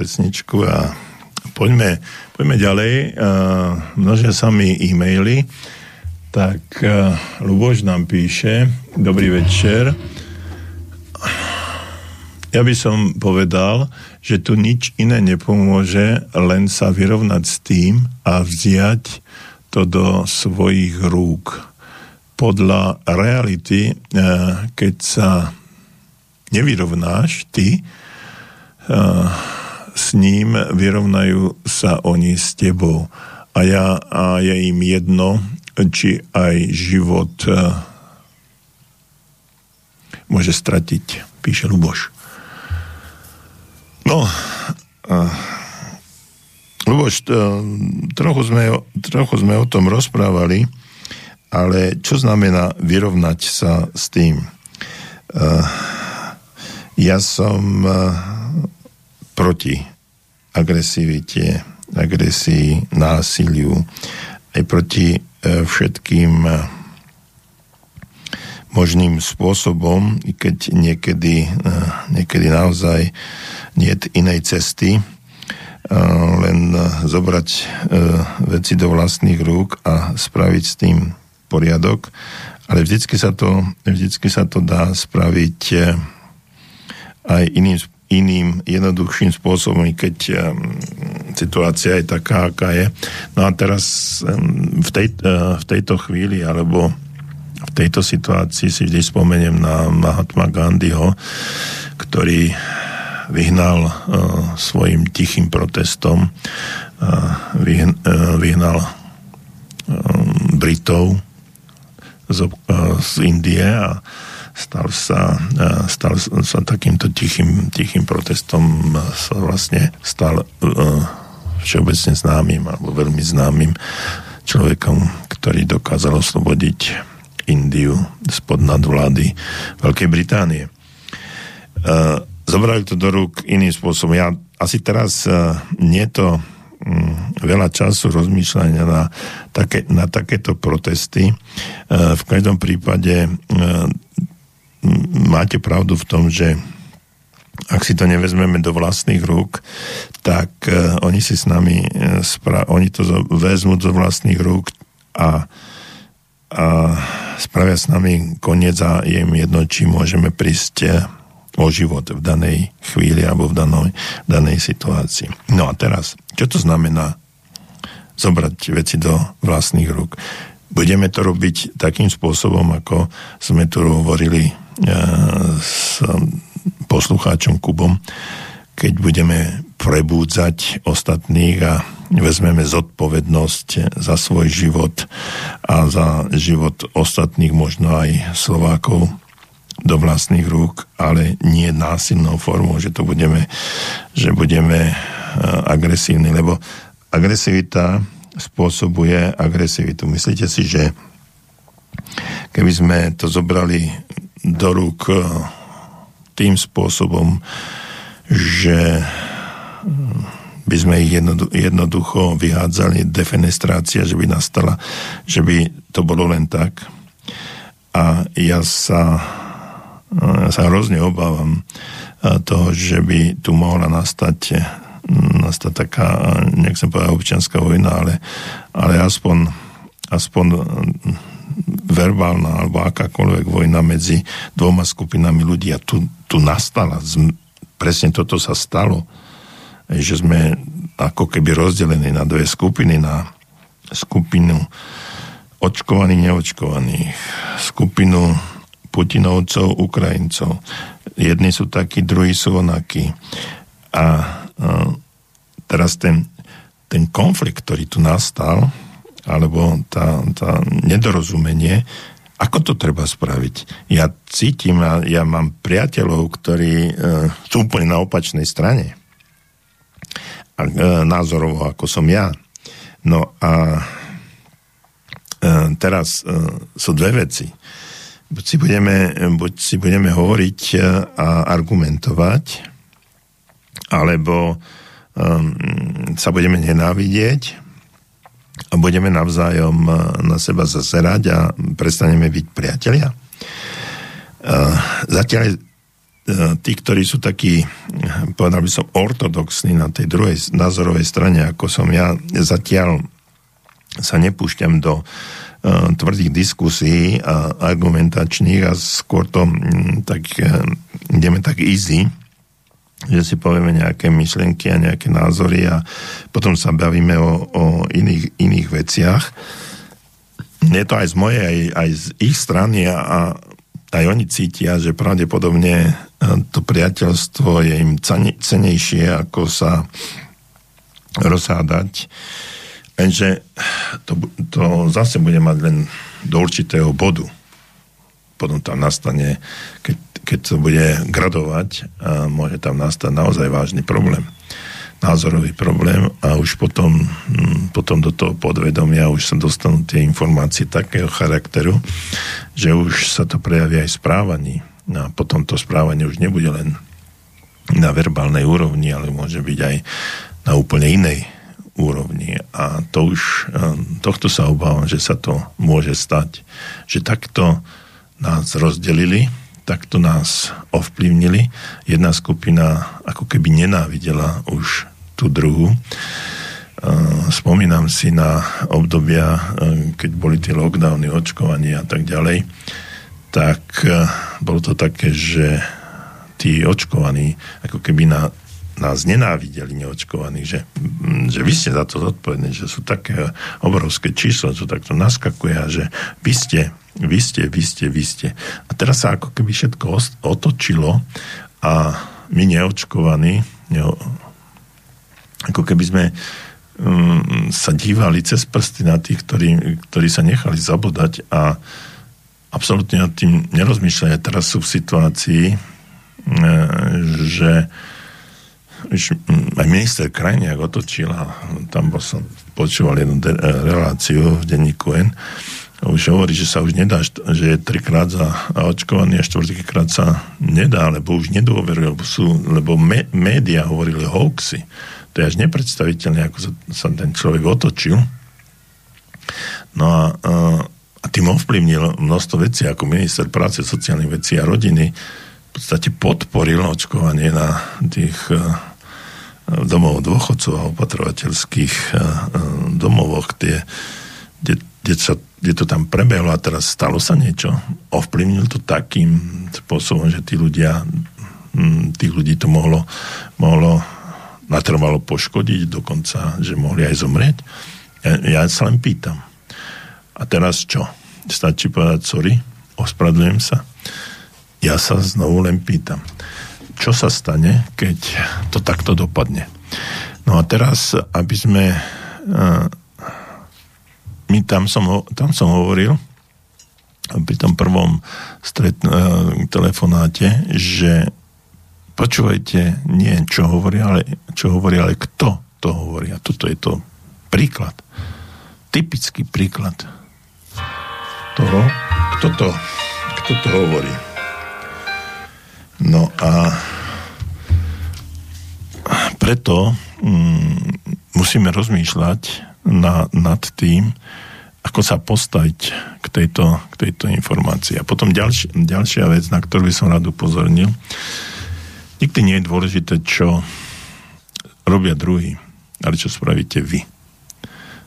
[0.00, 0.96] Pesničku a
[1.52, 2.00] poďme,
[2.32, 2.94] poďme ďalej.
[4.00, 5.44] Množia sa mi e-maily,
[6.32, 6.80] tak
[7.44, 8.64] Luboš nám píše,
[8.96, 9.92] dobrý večer.
[12.50, 13.92] Ja by som povedal,
[14.24, 19.20] že tu nič iné nepomôže, len sa vyrovnať s tým a vziať
[19.68, 21.60] to do svojich rúk.
[22.40, 25.52] Podľa reality, uh, keď sa
[26.50, 27.84] nevyrovnáš ty,
[29.94, 33.10] s ním vyrovnajú sa oni s tebou.
[33.50, 35.42] A, ja, a je im jedno,
[35.90, 37.32] či aj život
[40.30, 42.14] môže stratiť, píše Luboš.
[44.06, 44.22] No,
[46.86, 47.26] Luboš,
[48.14, 50.70] trochu sme, trochu sme o tom rozprávali,
[51.50, 54.46] ale čo znamená vyrovnať sa s tým?
[56.94, 57.82] Ja som
[59.40, 59.80] proti
[60.52, 61.64] agresivite,
[61.96, 63.72] agresii, násiliu,
[64.52, 65.20] aj proti e,
[65.64, 66.52] všetkým e,
[68.76, 71.72] možným spôsobom, i keď niekedy, e,
[72.12, 73.16] niekedy naozaj
[73.80, 75.00] nie inej cesty,
[75.90, 76.70] len
[77.02, 77.48] zobrať
[78.46, 81.18] veci do vlastných rúk a spraviť s tým
[81.50, 82.14] poriadok,
[82.70, 85.58] ale vždycky sa to, vždycky sa to dá spraviť
[87.26, 90.16] aj iným spôsobom iným, jednoduchším spôsobom, keď
[91.40, 92.86] situácia je taká, aká je.
[93.38, 94.18] No a teraz
[94.76, 96.92] v, tej, uh, v tejto chvíli, alebo
[97.60, 101.12] v tejto situácii si vždy spomeniem na Mahatma Gandhiho,
[101.96, 102.52] ktorý
[103.30, 103.92] vyhnal uh,
[104.56, 111.20] svojim tichým protestom, uh, vyhn, uh, vyhnal um, Britov
[112.26, 114.02] z, uh, z Indie a
[114.60, 120.46] stal sa, e, stal sa takýmto tichým, tichým protestom sa vlastne stal e,
[121.64, 123.72] všeobecne známym alebo veľmi známym
[124.44, 127.08] človekom, ktorý dokázal oslobodiť
[127.48, 127.96] Indiu
[128.28, 129.32] spod nadvlády
[129.80, 130.68] Veľkej Británie.
[130.68, 130.70] E,
[132.44, 134.12] zobrali to do rúk iným spôsobom.
[134.12, 134.28] Ja
[134.60, 135.24] asi teraz
[135.80, 136.36] nie to
[136.84, 139.08] mm, veľa času rozmýšľania na,
[139.56, 141.32] také, na takéto protesty.
[141.88, 143.30] V každom prípade
[145.28, 146.56] máte pravdu v tom, že
[147.68, 149.60] ak si to nevezmeme do vlastných rúk,
[150.24, 154.72] tak uh, oni si s nami, uh, spra- oni to zo- vezmú do vlastných rúk
[155.12, 155.44] a,
[156.50, 156.64] a
[157.36, 161.04] spravia s nami koniec a je im jedno, či môžeme prísť uh,
[161.60, 163.90] o život v danej chvíli alebo v danej,
[164.24, 165.28] v danej situácii.
[165.52, 167.20] No a teraz, čo to znamená
[168.16, 170.16] zobrať veci do vlastných rúk?
[170.70, 173.10] Budeme to robiť takým spôsobom, ako
[173.42, 174.54] sme tu hovorili
[175.60, 176.00] s
[176.88, 178.00] poslucháčom Kubom,
[178.74, 179.38] keď budeme
[179.76, 185.04] prebúdzať ostatných a vezmeme zodpovednosť za svoj život
[185.64, 189.08] a za život ostatných, možno aj Slovákov
[189.80, 193.48] do vlastných rúk, ale nie násilnou formou, že to budeme,
[194.12, 194.92] že budeme
[195.64, 196.60] agresívni, lebo
[197.08, 198.04] agresivita
[198.36, 200.04] spôsobuje agresivitu.
[200.04, 200.92] Myslíte si, že
[202.52, 203.88] keby sme to zobrali
[204.44, 205.20] do rúk eh,
[206.36, 207.40] tým spôsobom,
[208.30, 209.02] že
[210.70, 211.18] by sme ich
[211.50, 214.78] jednoducho vyhádzali, defenestrácia, že by nastala,
[215.26, 216.86] že by to bolo len tak.
[217.90, 219.18] A ja sa,
[220.14, 221.66] ja sa hrozne obávam
[222.22, 224.62] toho, že by tu mohla nastať,
[225.42, 228.14] nastať taká, nechcem povedať občianská vojna, ale,
[228.70, 229.50] ale aspoň,
[230.06, 230.46] aspoň
[231.90, 234.22] verbálna alebo akákoľvek vojna medzi
[234.54, 237.02] dvoma skupinami ľudí a tu, tu nastala.
[237.80, 239.04] Presne toto sa stalo,
[239.90, 240.54] že sme
[241.00, 243.26] ako keby rozdelení na dve skupiny, na
[243.90, 244.60] skupinu
[245.60, 247.10] očkovaných, neočkovaných,
[247.58, 248.32] skupinu
[248.90, 250.58] Putinovcov, Ukrajincov.
[251.14, 253.14] Jedni sú takí, druhí sú onakí.
[253.94, 254.06] A, a
[255.70, 256.26] teraz ten,
[256.90, 258.66] ten konflikt, ktorý tu nastal,
[259.28, 261.84] alebo tá, tá nedorozumenie,
[262.40, 263.88] ako to treba spraviť?
[263.92, 266.92] Ja cítim a ja mám priateľov, ktorí e,
[267.44, 268.96] sú úplne na opačnej strane.
[270.56, 272.32] A, e, názorovo, ako som ja.
[273.04, 273.84] No a
[275.36, 276.32] e, teraz e,
[276.80, 277.44] sú dve veci.
[278.32, 280.76] Buď si budeme, buď si budeme hovoriť e,
[281.20, 282.44] a argumentovať,
[283.92, 284.56] alebo e,
[286.16, 287.68] sa budeme nenávidieť,
[288.68, 289.92] a budeme navzájom e,
[290.26, 291.38] na seba zazerať a
[291.78, 293.08] prestaneme byť priatelia.
[293.10, 293.14] E,
[295.08, 295.56] zatiaľ,
[296.62, 297.64] tí, ktorí sú takí,
[298.38, 303.02] povedal by som, ortodoxní na tej druhej názorovej strane, ako som ja, zatiaľ
[303.98, 305.02] sa nepúšťam do
[305.98, 309.42] tvrdých diskusí a argumentačných a skôr to
[310.06, 310.22] tak
[311.10, 312.06] ideme tak easy,
[313.08, 315.80] že si povieme nejaké myšlienky a nejaké názory a
[316.28, 319.24] potom sa bavíme o, o iných, iných veciach.
[320.68, 323.18] Je to aj z mojej, aj, aj z ich strany a, a
[323.90, 325.96] aj oni cítia, že pravdepodobne
[326.52, 327.96] to priateľstvo je im
[328.36, 329.88] cenejšie, ako sa
[331.16, 332.06] rozhádať.
[333.00, 333.40] Lenže
[334.04, 334.20] to,
[334.52, 335.76] to zase bude mať len
[336.28, 337.24] do určitého bodu.
[338.36, 339.40] Potom tam nastane,
[339.80, 341.88] keď, keď to bude gradovať,
[342.28, 344.24] môže tam nastať naozaj vážny problém
[345.00, 350.68] názorový problém a už potom, hm, potom do toho podvedomia už sa dostanú tie informácie
[350.68, 351.80] takého charakteru,
[352.52, 354.60] že už sa to prejaví aj správaní
[354.92, 356.76] a potom to správanie už nebude len
[357.72, 359.76] na verbálnej úrovni, ale môže byť aj
[360.44, 361.18] na úplne inej
[361.78, 362.36] úrovni.
[362.50, 363.48] A to už,
[364.02, 366.42] tohto sa obávam, že sa to môže stať.
[366.90, 367.44] Že takto
[368.18, 369.30] nás rozdelili,
[369.64, 371.50] takto nás ovplyvnili.
[371.86, 375.72] Jedna skupina ako keby nenávidela už tú druhú.
[377.28, 378.40] Spomínam si na
[378.72, 379.36] obdobia,
[380.00, 382.48] keď boli tie lockdowny, očkovania a tak ďalej
[383.30, 384.04] tak eh,
[384.42, 385.62] bolo to také, že
[386.36, 388.28] tí očkovaní ako keby na,
[388.82, 393.30] nás nenávideli neočkovaní, že, mm, že vy ste za to zodpovední, že sú také
[393.62, 395.84] obrovské čísla, čo takto naskakuje a že
[396.26, 396.60] vy ste,
[396.98, 398.28] vy ste, vy ste, vy ste.
[398.66, 399.86] A teraz sa ako keby všetko
[400.26, 400.98] otočilo
[401.62, 401.72] a
[402.30, 403.94] my neočkovaní, neo,
[405.46, 406.04] ako keby sme
[406.82, 411.54] um, sa dívali cez prsty na tých, ktorí, ktorí sa nechali zabodať a
[412.50, 414.16] absolútne nad tým nerozmýšľajú.
[414.18, 415.56] Teraz sú v situácii, e,
[417.30, 417.70] že
[418.90, 419.14] už
[419.60, 421.30] aj minister Krajniak otočil a
[421.70, 422.24] tam som
[422.56, 425.14] počúval jednu de- reláciu v denníku N
[425.80, 430.92] už hovorí, že sa už nedá, že je trikrát za očkovaný a štvrtýkrát sa nedá,
[430.92, 434.68] lebo už nedôverujú, lebo, sú, lebo me, média hovorili hoaxy.
[435.16, 437.96] To je až nepredstaviteľné, ako sa, sa ten človek otočil.
[439.72, 440.32] No a, a
[441.00, 446.60] a tým ovplyvnil množstvo vecí, ako minister práce, sociálnych vecí a rodiny v podstate podporil
[446.60, 447.56] očkovanie na
[447.88, 448.38] tých eh,
[449.64, 452.00] domov dôchodcov a opatrovateľských eh,
[452.76, 453.64] domovoch, kde,
[454.90, 457.54] kde, sa, kde to tam prebehlo a teraz stalo sa niečo.
[457.94, 460.82] Ovplyvnil to takým spôsobom, že tí ľudia,
[461.54, 462.82] hm, tých ľudí to mohlo,
[463.38, 463.78] mohlo
[464.50, 467.36] natrvalo poškodiť, dokonca, že mohli aj zomrieť.
[468.02, 469.22] Ja, ja sa len pýtam,
[470.18, 470.90] a teraz čo?
[471.30, 472.34] Stačí povedať sorry,
[472.74, 473.62] ospravedlňujem sa.
[474.58, 476.02] Ja sa znovu len pýtam,
[476.82, 477.96] čo sa stane, keď
[478.50, 479.46] to takto dopadne.
[480.26, 481.64] No a teraz, aby sme
[484.30, 485.98] my tam som, tam som hovoril
[487.10, 487.98] pri tom prvom
[488.38, 488.78] stret,
[489.50, 491.10] telefonáte, že
[491.98, 494.06] počúvajte, nie čo hovorí, ale
[494.38, 496.14] čo hovorí, ale kto to hovorí.
[496.14, 496.78] A toto je to
[497.28, 497.74] príklad.
[498.70, 499.74] Typický príklad
[501.34, 501.60] toho,
[502.18, 502.48] kto to,
[503.20, 503.94] kto to hovorí.
[505.82, 506.54] No a
[509.18, 509.74] preto
[510.04, 510.78] mm,
[511.16, 512.20] musíme rozmýšľať
[512.68, 513.92] na, nad tým,
[514.60, 515.58] ako sa postaviť
[516.00, 517.80] k tejto, k tejto informácii.
[517.80, 520.68] A potom ďalš, ďalšia vec, na ktorú by som rád upozornil.
[522.00, 523.40] Nikdy nie je dôležité, čo
[524.68, 525.36] robia druhý,
[525.80, 526.84] ale čo spravíte vy.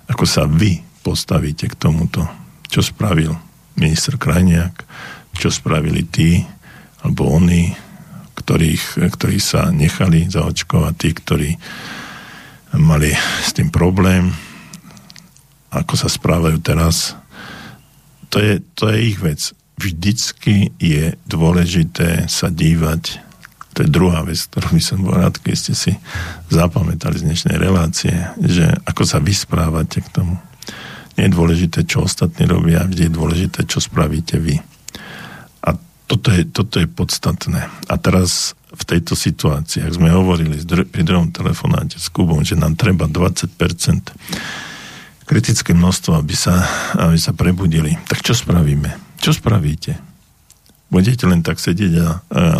[0.09, 2.43] Ako sa vy postavíte k tomuto
[2.73, 3.37] čo spravil
[3.77, 4.81] minister Krajniak,
[5.37, 6.41] čo spravili tí,
[7.05, 7.69] alebo oni,
[8.33, 11.49] ktorých, ktorí sa nechali zaočkovať, tí, ktorí
[12.81, 13.13] mali
[13.45, 14.33] s tým problém,
[15.73, 17.17] ako sa správajú teraz,
[18.29, 19.41] to je, to je ich vec.
[19.77, 23.19] Vždycky je dôležité sa dívať,
[23.73, 25.91] to je druhá vec, ktorú by som bol rád, keď ste si
[26.53, 30.37] zapamätali z dnešnej relácie, že ako sa vysprávate k tomu
[31.17, 34.57] nie je dôležité, čo ostatní robia, vždy je dôležité, čo spravíte vy.
[35.61, 35.77] A
[36.09, 37.69] toto je, toto je podstatné.
[37.69, 42.73] A teraz v tejto situácii, ak sme hovorili pri druhom telefonáte s Kubom, že nám
[42.73, 43.53] treba 20%
[45.23, 46.63] kritické množstvo, aby sa,
[46.99, 49.19] aby sa prebudili, tak čo spravíme?
[49.19, 49.97] Čo spravíte?
[50.91, 52.09] Budete len tak sedieť a, a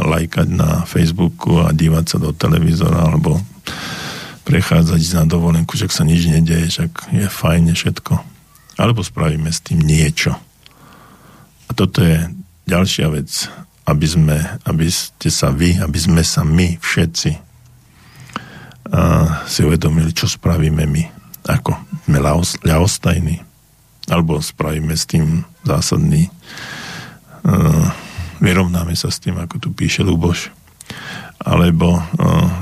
[0.04, 3.38] lajkať na Facebooku a dívať sa do televízora alebo
[4.44, 8.34] prechádzať na dovolenku, že sa nič nedieje, však je fajne všetko
[8.78, 10.34] alebo spravíme s tým niečo.
[11.70, 12.26] A toto je
[12.66, 13.30] ďalšia vec.
[13.84, 17.32] aby, sme, aby ste sa vy, aby sme sa my všetci
[18.96, 19.00] a,
[19.44, 21.23] si uvedomili, čo spravíme my.
[21.48, 21.76] Ako
[22.08, 22.20] sme
[22.64, 23.44] ľahostajní.
[24.12, 26.28] Alebo spravíme s tým zásadný
[27.44, 27.88] uh,
[28.44, 30.52] vyrovnáme sa s tým, ako tu píše Luboš
[31.44, 32.04] alebo uh,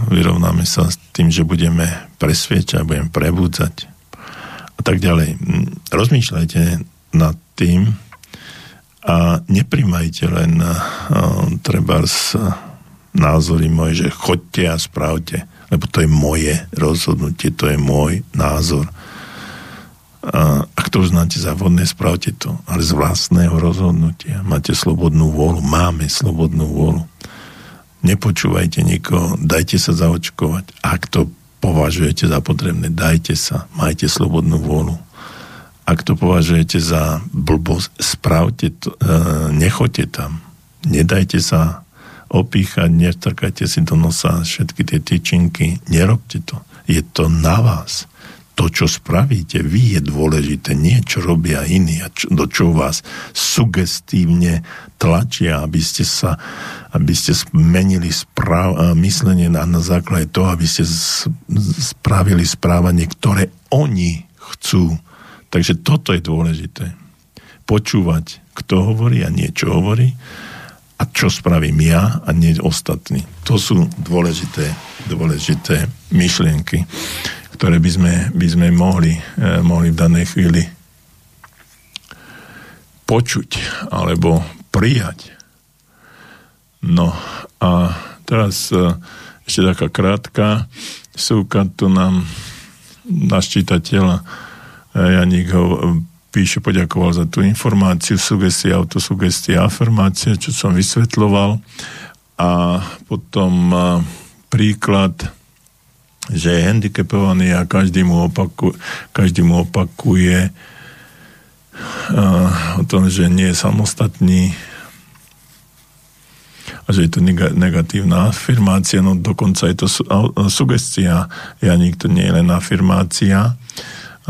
[0.10, 1.86] vyrovnáme sa s tým, že budeme
[2.18, 3.86] presviečať, budeme prebudzať
[4.78, 5.38] a tak ďalej.
[5.94, 6.62] Rozmýšľajte
[7.14, 7.94] nad tým
[9.06, 10.78] a neprimajte len uh,
[11.62, 12.02] treba
[13.14, 18.91] názory moje, že chodte a spravte, lebo to je moje rozhodnutie, to je môj názor.
[20.22, 24.45] A ak to uznáte za vodné, spravte to, ale z vlastného rozhodnutia.
[24.45, 27.03] Máte slobodnú vôľu, máme slobodnú vôľu.
[28.06, 30.77] Nepočúvajte nikoho, dajte sa zaočkovať.
[30.85, 34.95] Ak to považujete za potrebné, dajte sa, majte slobodnú vôľu.
[35.89, 39.07] Ak to považujete za blbosť, spravte to, e,
[39.57, 40.41] nechoďte tam.
[40.85, 41.81] Nedajte sa
[42.32, 46.64] opíchať, nestrkajte si do nosa všetky tie tyčinky, nerobte to.
[46.88, 48.08] Je to na vás
[48.62, 53.02] to, čo spravíte vy, je dôležité, nie čo robia iní a čo, do čo vás
[53.32, 54.62] sugestívne
[55.02, 56.38] tlačia, aby ste sa,
[56.94, 60.86] aby ste zmenili správ, myslenie na, na základe toho, aby ste
[61.80, 64.99] spravili správanie, ktoré oni chcú.
[65.49, 66.94] Takže toto je dôležité.
[67.66, 70.14] Počúvať, kto hovorí a niečo hovorí
[71.02, 73.26] a čo spravím ja a nie ostatní.
[73.49, 74.69] To sú dôležité,
[75.10, 76.86] dôležité myšlienky
[77.61, 80.65] ktoré by sme, by sme mohli, eh, mohli v danej chvíli
[83.06, 83.49] počuť
[83.94, 84.41] alebo
[84.73, 85.30] prijať.
[86.82, 87.14] No
[87.61, 87.94] a
[88.26, 88.98] teraz eh,
[89.45, 90.65] ešte taká krátka
[91.14, 92.26] súka tu nám
[93.06, 94.22] náš čitateľ eh,
[95.22, 96.02] Janík ho
[96.32, 101.60] píše, poďakoval za tú informáciu, sugestie, autosugestie, afirmácie, čo som vysvetloval.
[102.40, 103.76] A potom
[104.49, 105.14] príklad
[106.32, 108.72] že je handicapovaný a každý mu, opaku,
[109.12, 112.49] každý mu opakuje uh,
[112.80, 114.56] o tom, že nie je samostatný
[116.86, 117.22] a že je to
[117.58, 120.03] negatívna afirmácia, no dokonca je to su,
[120.48, 121.30] sugestia.
[121.60, 123.58] Ja nikto nie je len afirmácia.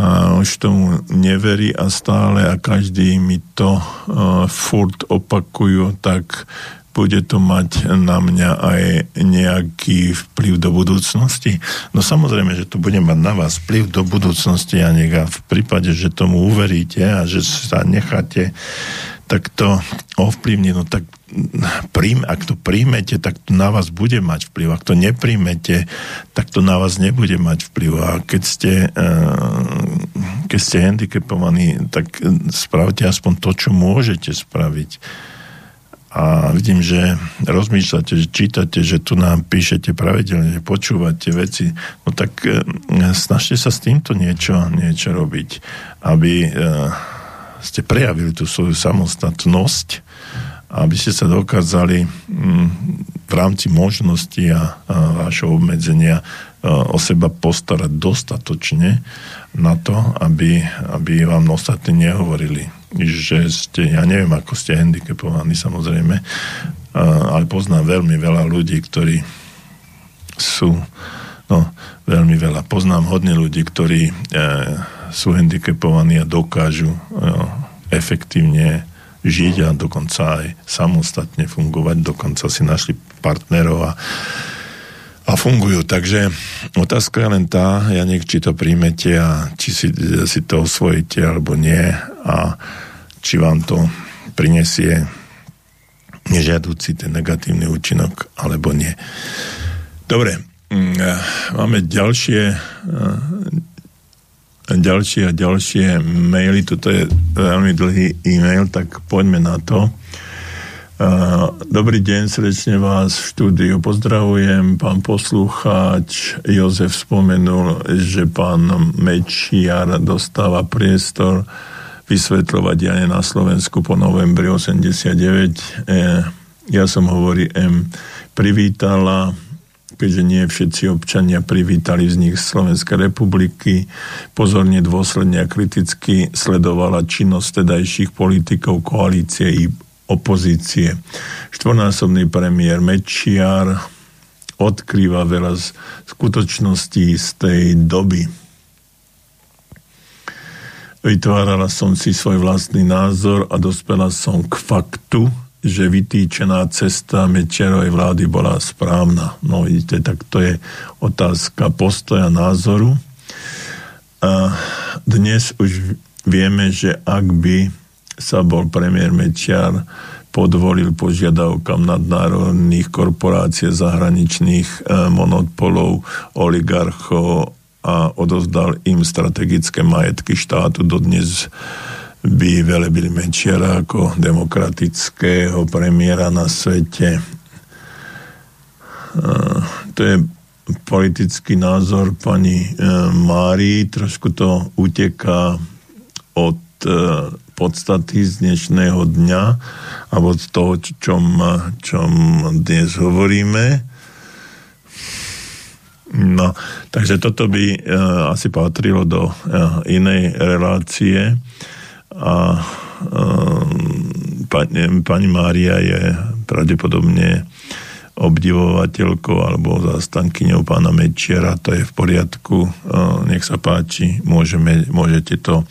[0.01, 6.49] A už tomu neverí a stále a každý mi to uh, furt opakujú, tak
[6.91, 8.83] bude to mať na mňa aj
[9.15, 11.63] nejaký vplyv do budúcnosti?
[11.95, 15.95] No samozrejme, že to bude mať na vás vplyv do budúcnosti a nech v prípade,
[15.95, 18.51] že tomu uveríte a že sa necháte
[19.31, 19.79] tak to
[20.19, 21.07] ovplyvní, no tak
[21.95, 24.75] príjm, ak to príjmete, tak to na vás bude mať vplyv.
[24.75, 25.87] Ak to nepríjmete,
[26.35, 27.91] tak to na vás nebude mať vplyv.
[28.03, 29.87] A keď ste, eh,
[30.51, 32.19] keď ste handicapovaní, tak
[32.51, 34.99] spravte aspoň to, čo môžete spraviť
[36.11, 37.15] a vidím, že
[37.47, 41.71] rozmýšľate, že čítate, že tu nám píšete pravidelne, že počúvate veci,
[42.03, 42.59] no tak e,
[43.15, 45.49] snažte sa s týmto niečo, niečo robiť,
[46.03, 46.49] aby e,
[47.63, 49.87] ste prejavili tú svoju samostatnosť,
[50.75, 52.67] aby ste sa dokázali mm,
[53.31, 56.23] v rámci možnosti a, vášho obmedzenia e,
[56.67, 58.99] o seba postarať dostatočne
[59.55, 60.59] na to, aby,
[60.91, 66.15] aby vám ostatní nehovorili že ste, ja neviem, ako ste handicapovaní samozrejme,
[67.31, 69.23] ale poznám veľmi veľa ľudí, ktorí
[70.35, 70.75] sú,
[71.47, 71.59] no
[72.09, 74.13] veľmi veľa, poznám hodne ľudí, ktorí e,
[75.13, 76.99] sú handicapovaní a dokážu e,
[77.95, 78.83] efektívne
[79.21, 83.91] žiť a dokonca aj samostatne fungovať, dokonca si našli partnerov a
[85.25, 85.85] a fungujú.
[85.85, 86.33] Takže
[86.77, 89.87] otázka je len tá, ja nech či to príjmete a či si,
[90.25, 91.93] si to osvojíte alebo nie
[92.25, 92.57] a
[93.21, 93.77] či vám to
[94.33, 95.05] prinesie
[96.29, 98.93] nežiadúci ten negatívny účinok alebo nie.
[100.09, 100.97] Dobre, mm,
[101.57, 102.41] máme ďalšie
[104.71, 106.63] ďalšie a ďalšie maily.
[106.63, 107.03] Toto je
[107.35, 109.91] veľmi dlhý e-mail, tak poďme na to.
[111.65, 114.77] Dobrý deň, srdečne vás v štúdiu pozdravujem.
[114.77, 118.69] Pán poslucháč Jozef spomenul, že pán
[119.01, 121.49] Mečiar dostáva priestor
[122.05, 125.17] vysvetľovať dianie na Slovensku po novembri 89.
[125.17, 126.01] E,
[126.69, 127.89] ja som hovorí M
[128.37, 129.33] privítala,
[129.97, 133.89] keďže nie všetci občania privítali vznik Slovenskej republiky,
[134.37, 139.49] pozorne, dôsledne a kriticky sledovala činnosť tedajších politikov koalície
[140.11, 140.99] opozície.
[141.55, 143.79] Štvornásobný premiér Mečiar
[144.59, 145.55] odkrýva veľa
[146.05, 148.27] skutočností z tej doby.
[151.01, 155.33] Vytvárala som si svoj vlastný názor a dospela som k faktu,
[155.65, 159.33] že vytýčená cesta Mečiarovej vlády bola správna.
[159.41, 160.53] No vidíte, tak to je
[161.01, 162.93] otázka postoja názoru.
[164.21, 164.53] A
[165.09, 165.97] dnes už
[166.29, 167.80] vieme, že ak by
[168.21, 169.83] sa bol premiér Mečiar
[170.31, 176.07] podvolil požiadavkám nadnárodných korporácií, zahraničných e, monopolov,
[176.39, 177.51] oligarchov
[177.83, 180.87] a odozdal im strategické majetky štátu.
[180.87, 181.51] Dodnes
[182.23, 187.17] by velebili Mečiara ako demokratického premiéra na svete.
[189.97, 190.15] To je
[190.85, 192.69] politický názor pani e,
[193.11, 195.59] Mári, trošku to uteká
[196.37, 196.95] od e,
[197.61, 199.43] podstaty z dnešného dňa
[200.09, 201.37] a od toho, čom,
[201.77, 202.11] čom
[202.65, 203.85] dnes hovoríme.
[206.17, 206.57] No,
[206.89, 211.37] takže toto by uh, asi patrilo do uh, inej relácie
[212.17, 212.65] a
[213.13, 214.09] um,
[214.49, 216.17] pani, pani Mária je
[216.49, 217.45] pravdepodobne
[218.21, 225.41] obdivovateľkou alebo zastankyňou pána Mečiera, to je v poriadku, uh, nech sa páči, môžeme, môžete
[225.41, 225.65] to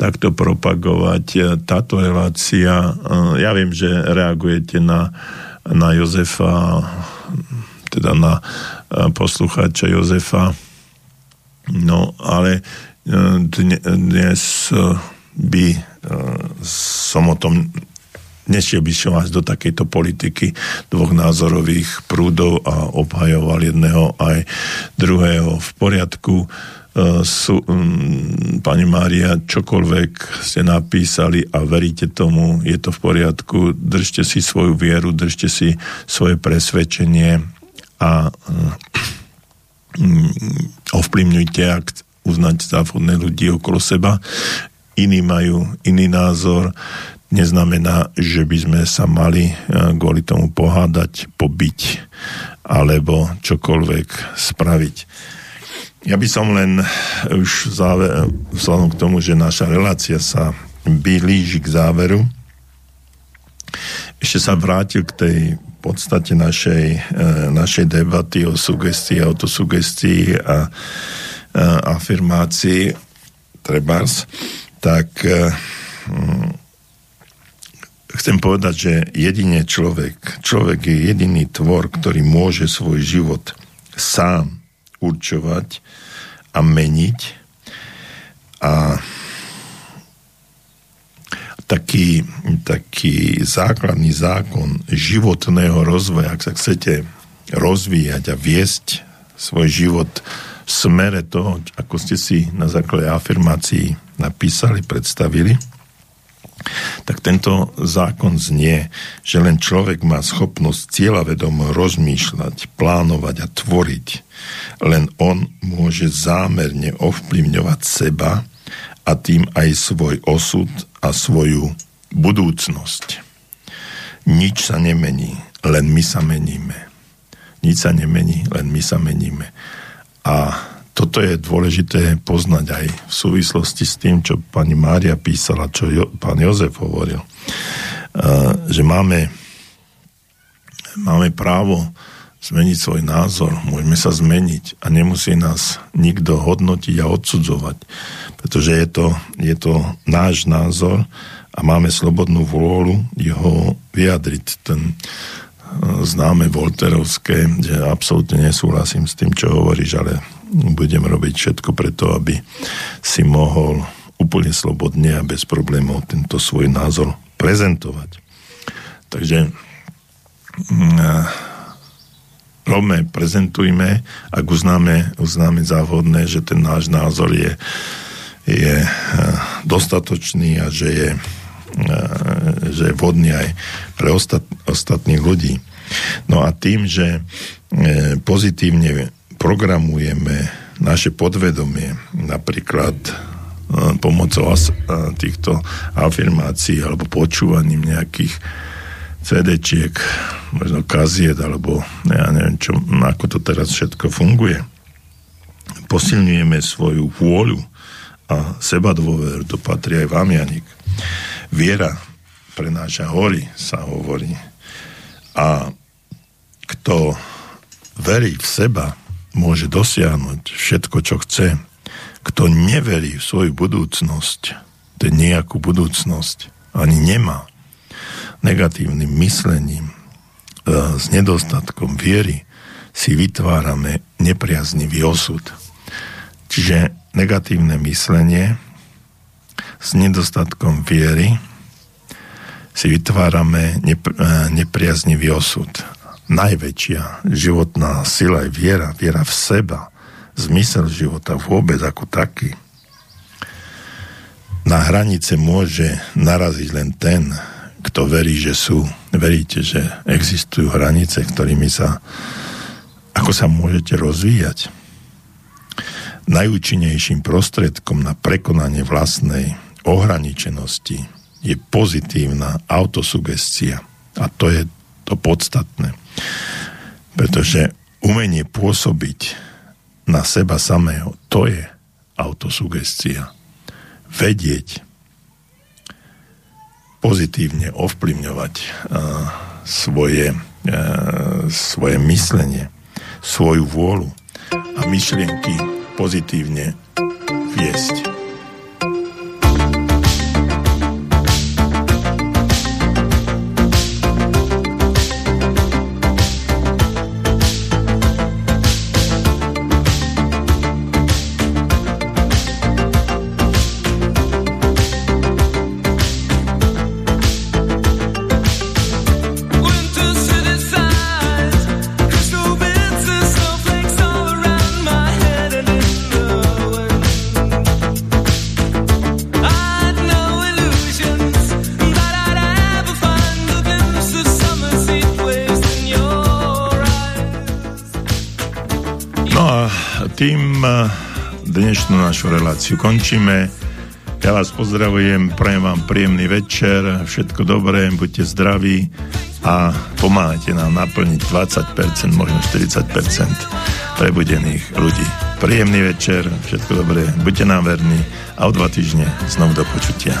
[0.00, 1.60] takto propagovať.
[1.68, 5.12] Táto relácia, uh, ja viem, že reagujete na,
[5.68, 6.80] na Jozefa,
[7.92, 8.40] teda na
[9.12, 10.56] poslucháča Jozefa,
[11.68, 12.64] no ale
[13.04, 14.72] dnes
[15.32, 15.78] by e,
[16.64, 17.72] som o tom
[18.50, 20.54] nešiel by som až do takejto politiky
[20.90, 24.46] dvoch názorových prúdov a obhajoval jedného aj
[24.98, 26.36] druhého v poriadku.
[26.42, 26.46] E,
[27.22, 34.26] sú, um, pani Mária, čokoľvek ste napísali a veríte tomu, je to v poriadku, držte
[34.26, 35.78] si svoju vieru, držte si
[36.10, 37.38] svoje presvedčenie
[38.02, 38.74] a um,
[40.90, 41.84] ovplyvňujte, ak
[42.26, 44.18] uznať závodné ľudí okolo seba
[44.96, 46.72] iní majú iný názor,
[47.32, 49.54] neznamená, že by sme sa mali e,
[49.96, 51.80] kvôli tomu pohádať, pobiť
[52.68, 54.96] alebo čokoľvek spraviť.
[56.06, 56.82] Ja by som len
[57.30, 57.72] už
[58.52, 60.52] vzhľadom k tomu, že naša relácia sa
[60.84, 62.26] blíži k záveru,
[64.22, 65.38] ešte sa vrátil k tej
[65.82, 70.58] podstate našej, e, našej debaty o sugestii, autosugestii a, a
[71.98, 72.94] afirmácii
[73.62, 74.26] trebárs
[74.82, 75.22] tak
[78.16, 83.56] chcem povedať, že jedine človek, človek je jediný tvor, ktorý môže svoj život
[83.96, 84.60] sám
[85.00, 85.80] určovať
[86.52, 87.20] a meniť.
[88.62, 89.00] A
[91.66, 92.22] taký,
[92.62, 97.08] taký základný zákon životného rozvoja, ak sa chcete
[97.50, 99.02] rozvíjať a viesť
[99.40, 100.12] svoj život
[100.62, 105.56] v smere toho, ako ste si na základe afirmácií napísali, predstavili,
[107.04, 108.88] tak tento zákon znie,
[109.22, 114.08] že len človek má schopnosť cieľavedomo rozmýšľať, plánovať a tvoriť.
[114.82, 118.42] Len on môže zámerne ovplyvňovať seba
[119.02, 120.70] a tým aj svoj osud
[121.02, 121.74] a svoju
[122.14, 123.22] budúcnosť.
[124.30, 125.34] Nič sa nemení,
[125.66, 126.78] len my sa meníme.
[127.62, 129.50] Nič sa nemení, len my sa meníme.
[130.22, 130.54] A
[130.92, 136.04] toto je dôležité poznať aj v súvislosti s tým, čo pani Mária písala, čo jo,
[136.20, 139.32] pán Jozef hovoril, uh, že máme,
[141.00, 141.80] máme právo
[142.42, 147.78] zmeniť svoj názor, môžeme sa zmeniť a nemusí nás nikto hodnotiť a odsudzovať,
[148.42, 149.06] pretože je to,
[149.38, 151.06] je to náš názor
[151.54, 154.46] a máme slobodnú vôľu jeho vyjadriť.
[154.66, 154.98] Ten
[156.02, 160.18] známe Volterovské, že absolútne nesúhlasím s tým, čo hovoríš, ale
[160.52, 162.36] budem robiť všetko preto, aby
[163.00, 163.80] si mohol
[164.20, 168.20] úplne slobodne a bez problémov tento svoj názor prezentovať.
[169.08, 169.50] Takže
[170.70, 171.00] mm,
[172.68, 177.58] robme, prezentujme, ak uznáme, uznáme závodné, že ten náš názor je,
[178.46, 178.86] je
[179.66, 181.08] dostatočný a že je,
[182.70, 183.48] že je vhodný aj
[183.98, 185.58] pre ostat, ostatných ľudí.
[186.30, 189.12] No a tým, že eh, pozitívne
[189.42, 190.46] programujeme
[190.78, 193.12] naše podvedomie, napríklad e,
[193.98, 194.58] pomocou e,
[195.18, 195.58] týchto
[195.98, 198.38] afirmácií alebo počúvaním nejakých
[199.22, 199.94] CD-čiek,
[200.54, 204.62] možno kaziet, alebo ja neviem, čo, ako to teraz všetko funguje.
[205.90, 207.58] Posilňujeme svoju vôľu
[208.30, 210.66] a seba dôveru, to patrí aj vám, Janik.
[211.50, 211.98] Viera
[212.54, 214.30] prenáša hory, sa hovorí.
[215.34, 215.70] A
[216.66, 217.14] kto
[217.98, 219.01] verí v seba,
[219.32, 221.56] môže dosiahnuť všetko, čo chce.
[222.22, 224.54] Kto neverí v svoju budúcnosť,
[225.02, 227.48] ten nejakú budúcnosť ani nemá.
[228.42, 229.94] negatívnym myslením, e,
[230.98, 232.42] s nedostatkom viery
[232.90, 235.46] si vytvárame nepriaznivý osud.
[236.50, 238.58] Čiže negatívne myslenie
[239.82, 241.34] s nedostatkom viery
[242.72, 245.68] si vytvárame nepr- e, nepriaznivý osud.
[246.32, 249.92] Najväčšia životná sila je viera, viera v seba,
[250.32, 252.56] zmysel života vôbec ako taký.
[254.64, 257.28] Na hranice môže naraziť len ten,
[257.84, 258.86] kto verí, že sú.
[259.12, 262.00] Veríte, že existujú hranice, ktorými sa
[263.12, 264.72] ako sa môžete rozvíjať.
[266.32, 269.52] Najúčinnejším prostredkom na prekonanie vlastnej
[269.84, 271.04] ohraničenosti
[271.42, 273.82] je pozitívna autosugestia.
[274.16, 274.64] A to je
[275.04, 275.94] to podstatné.
[277.18, 279.36] Pretože umenie pôsobiť
[280.08, 281.62] na seba samého, to je
[282.18, 283.30] autosugestia.
[284.12, 284.84] Vedieť,
[287.02, 289.26] pozitívne ovplyvňovať uh,
[289.66, 292.70] svoje, uh, svoje myslenie,
[293.22, 294.10] svoju vôľu
[294.54, 295.54] a myšlienky
[295.98, 296.78] pozitívne
[297.58, 298.21] viesť.
[341.42, 343.50] Dnešnú našu reláciu končíme.
[344.22, 348.86] Ja vás pozdravujem, prajem vám príjemný večer, všetko dobré, buďte zdraví
[349.42, 352.78] a pomáhajte nám naplniť 20%, možno 40%
[353.98, 355.06] prebudených ľudí.
[355.42, 357.98] Príjemný večer, všetko dobré, buďte nám verní
[358.38, 360.14] a o dva týždne znovu do počutia.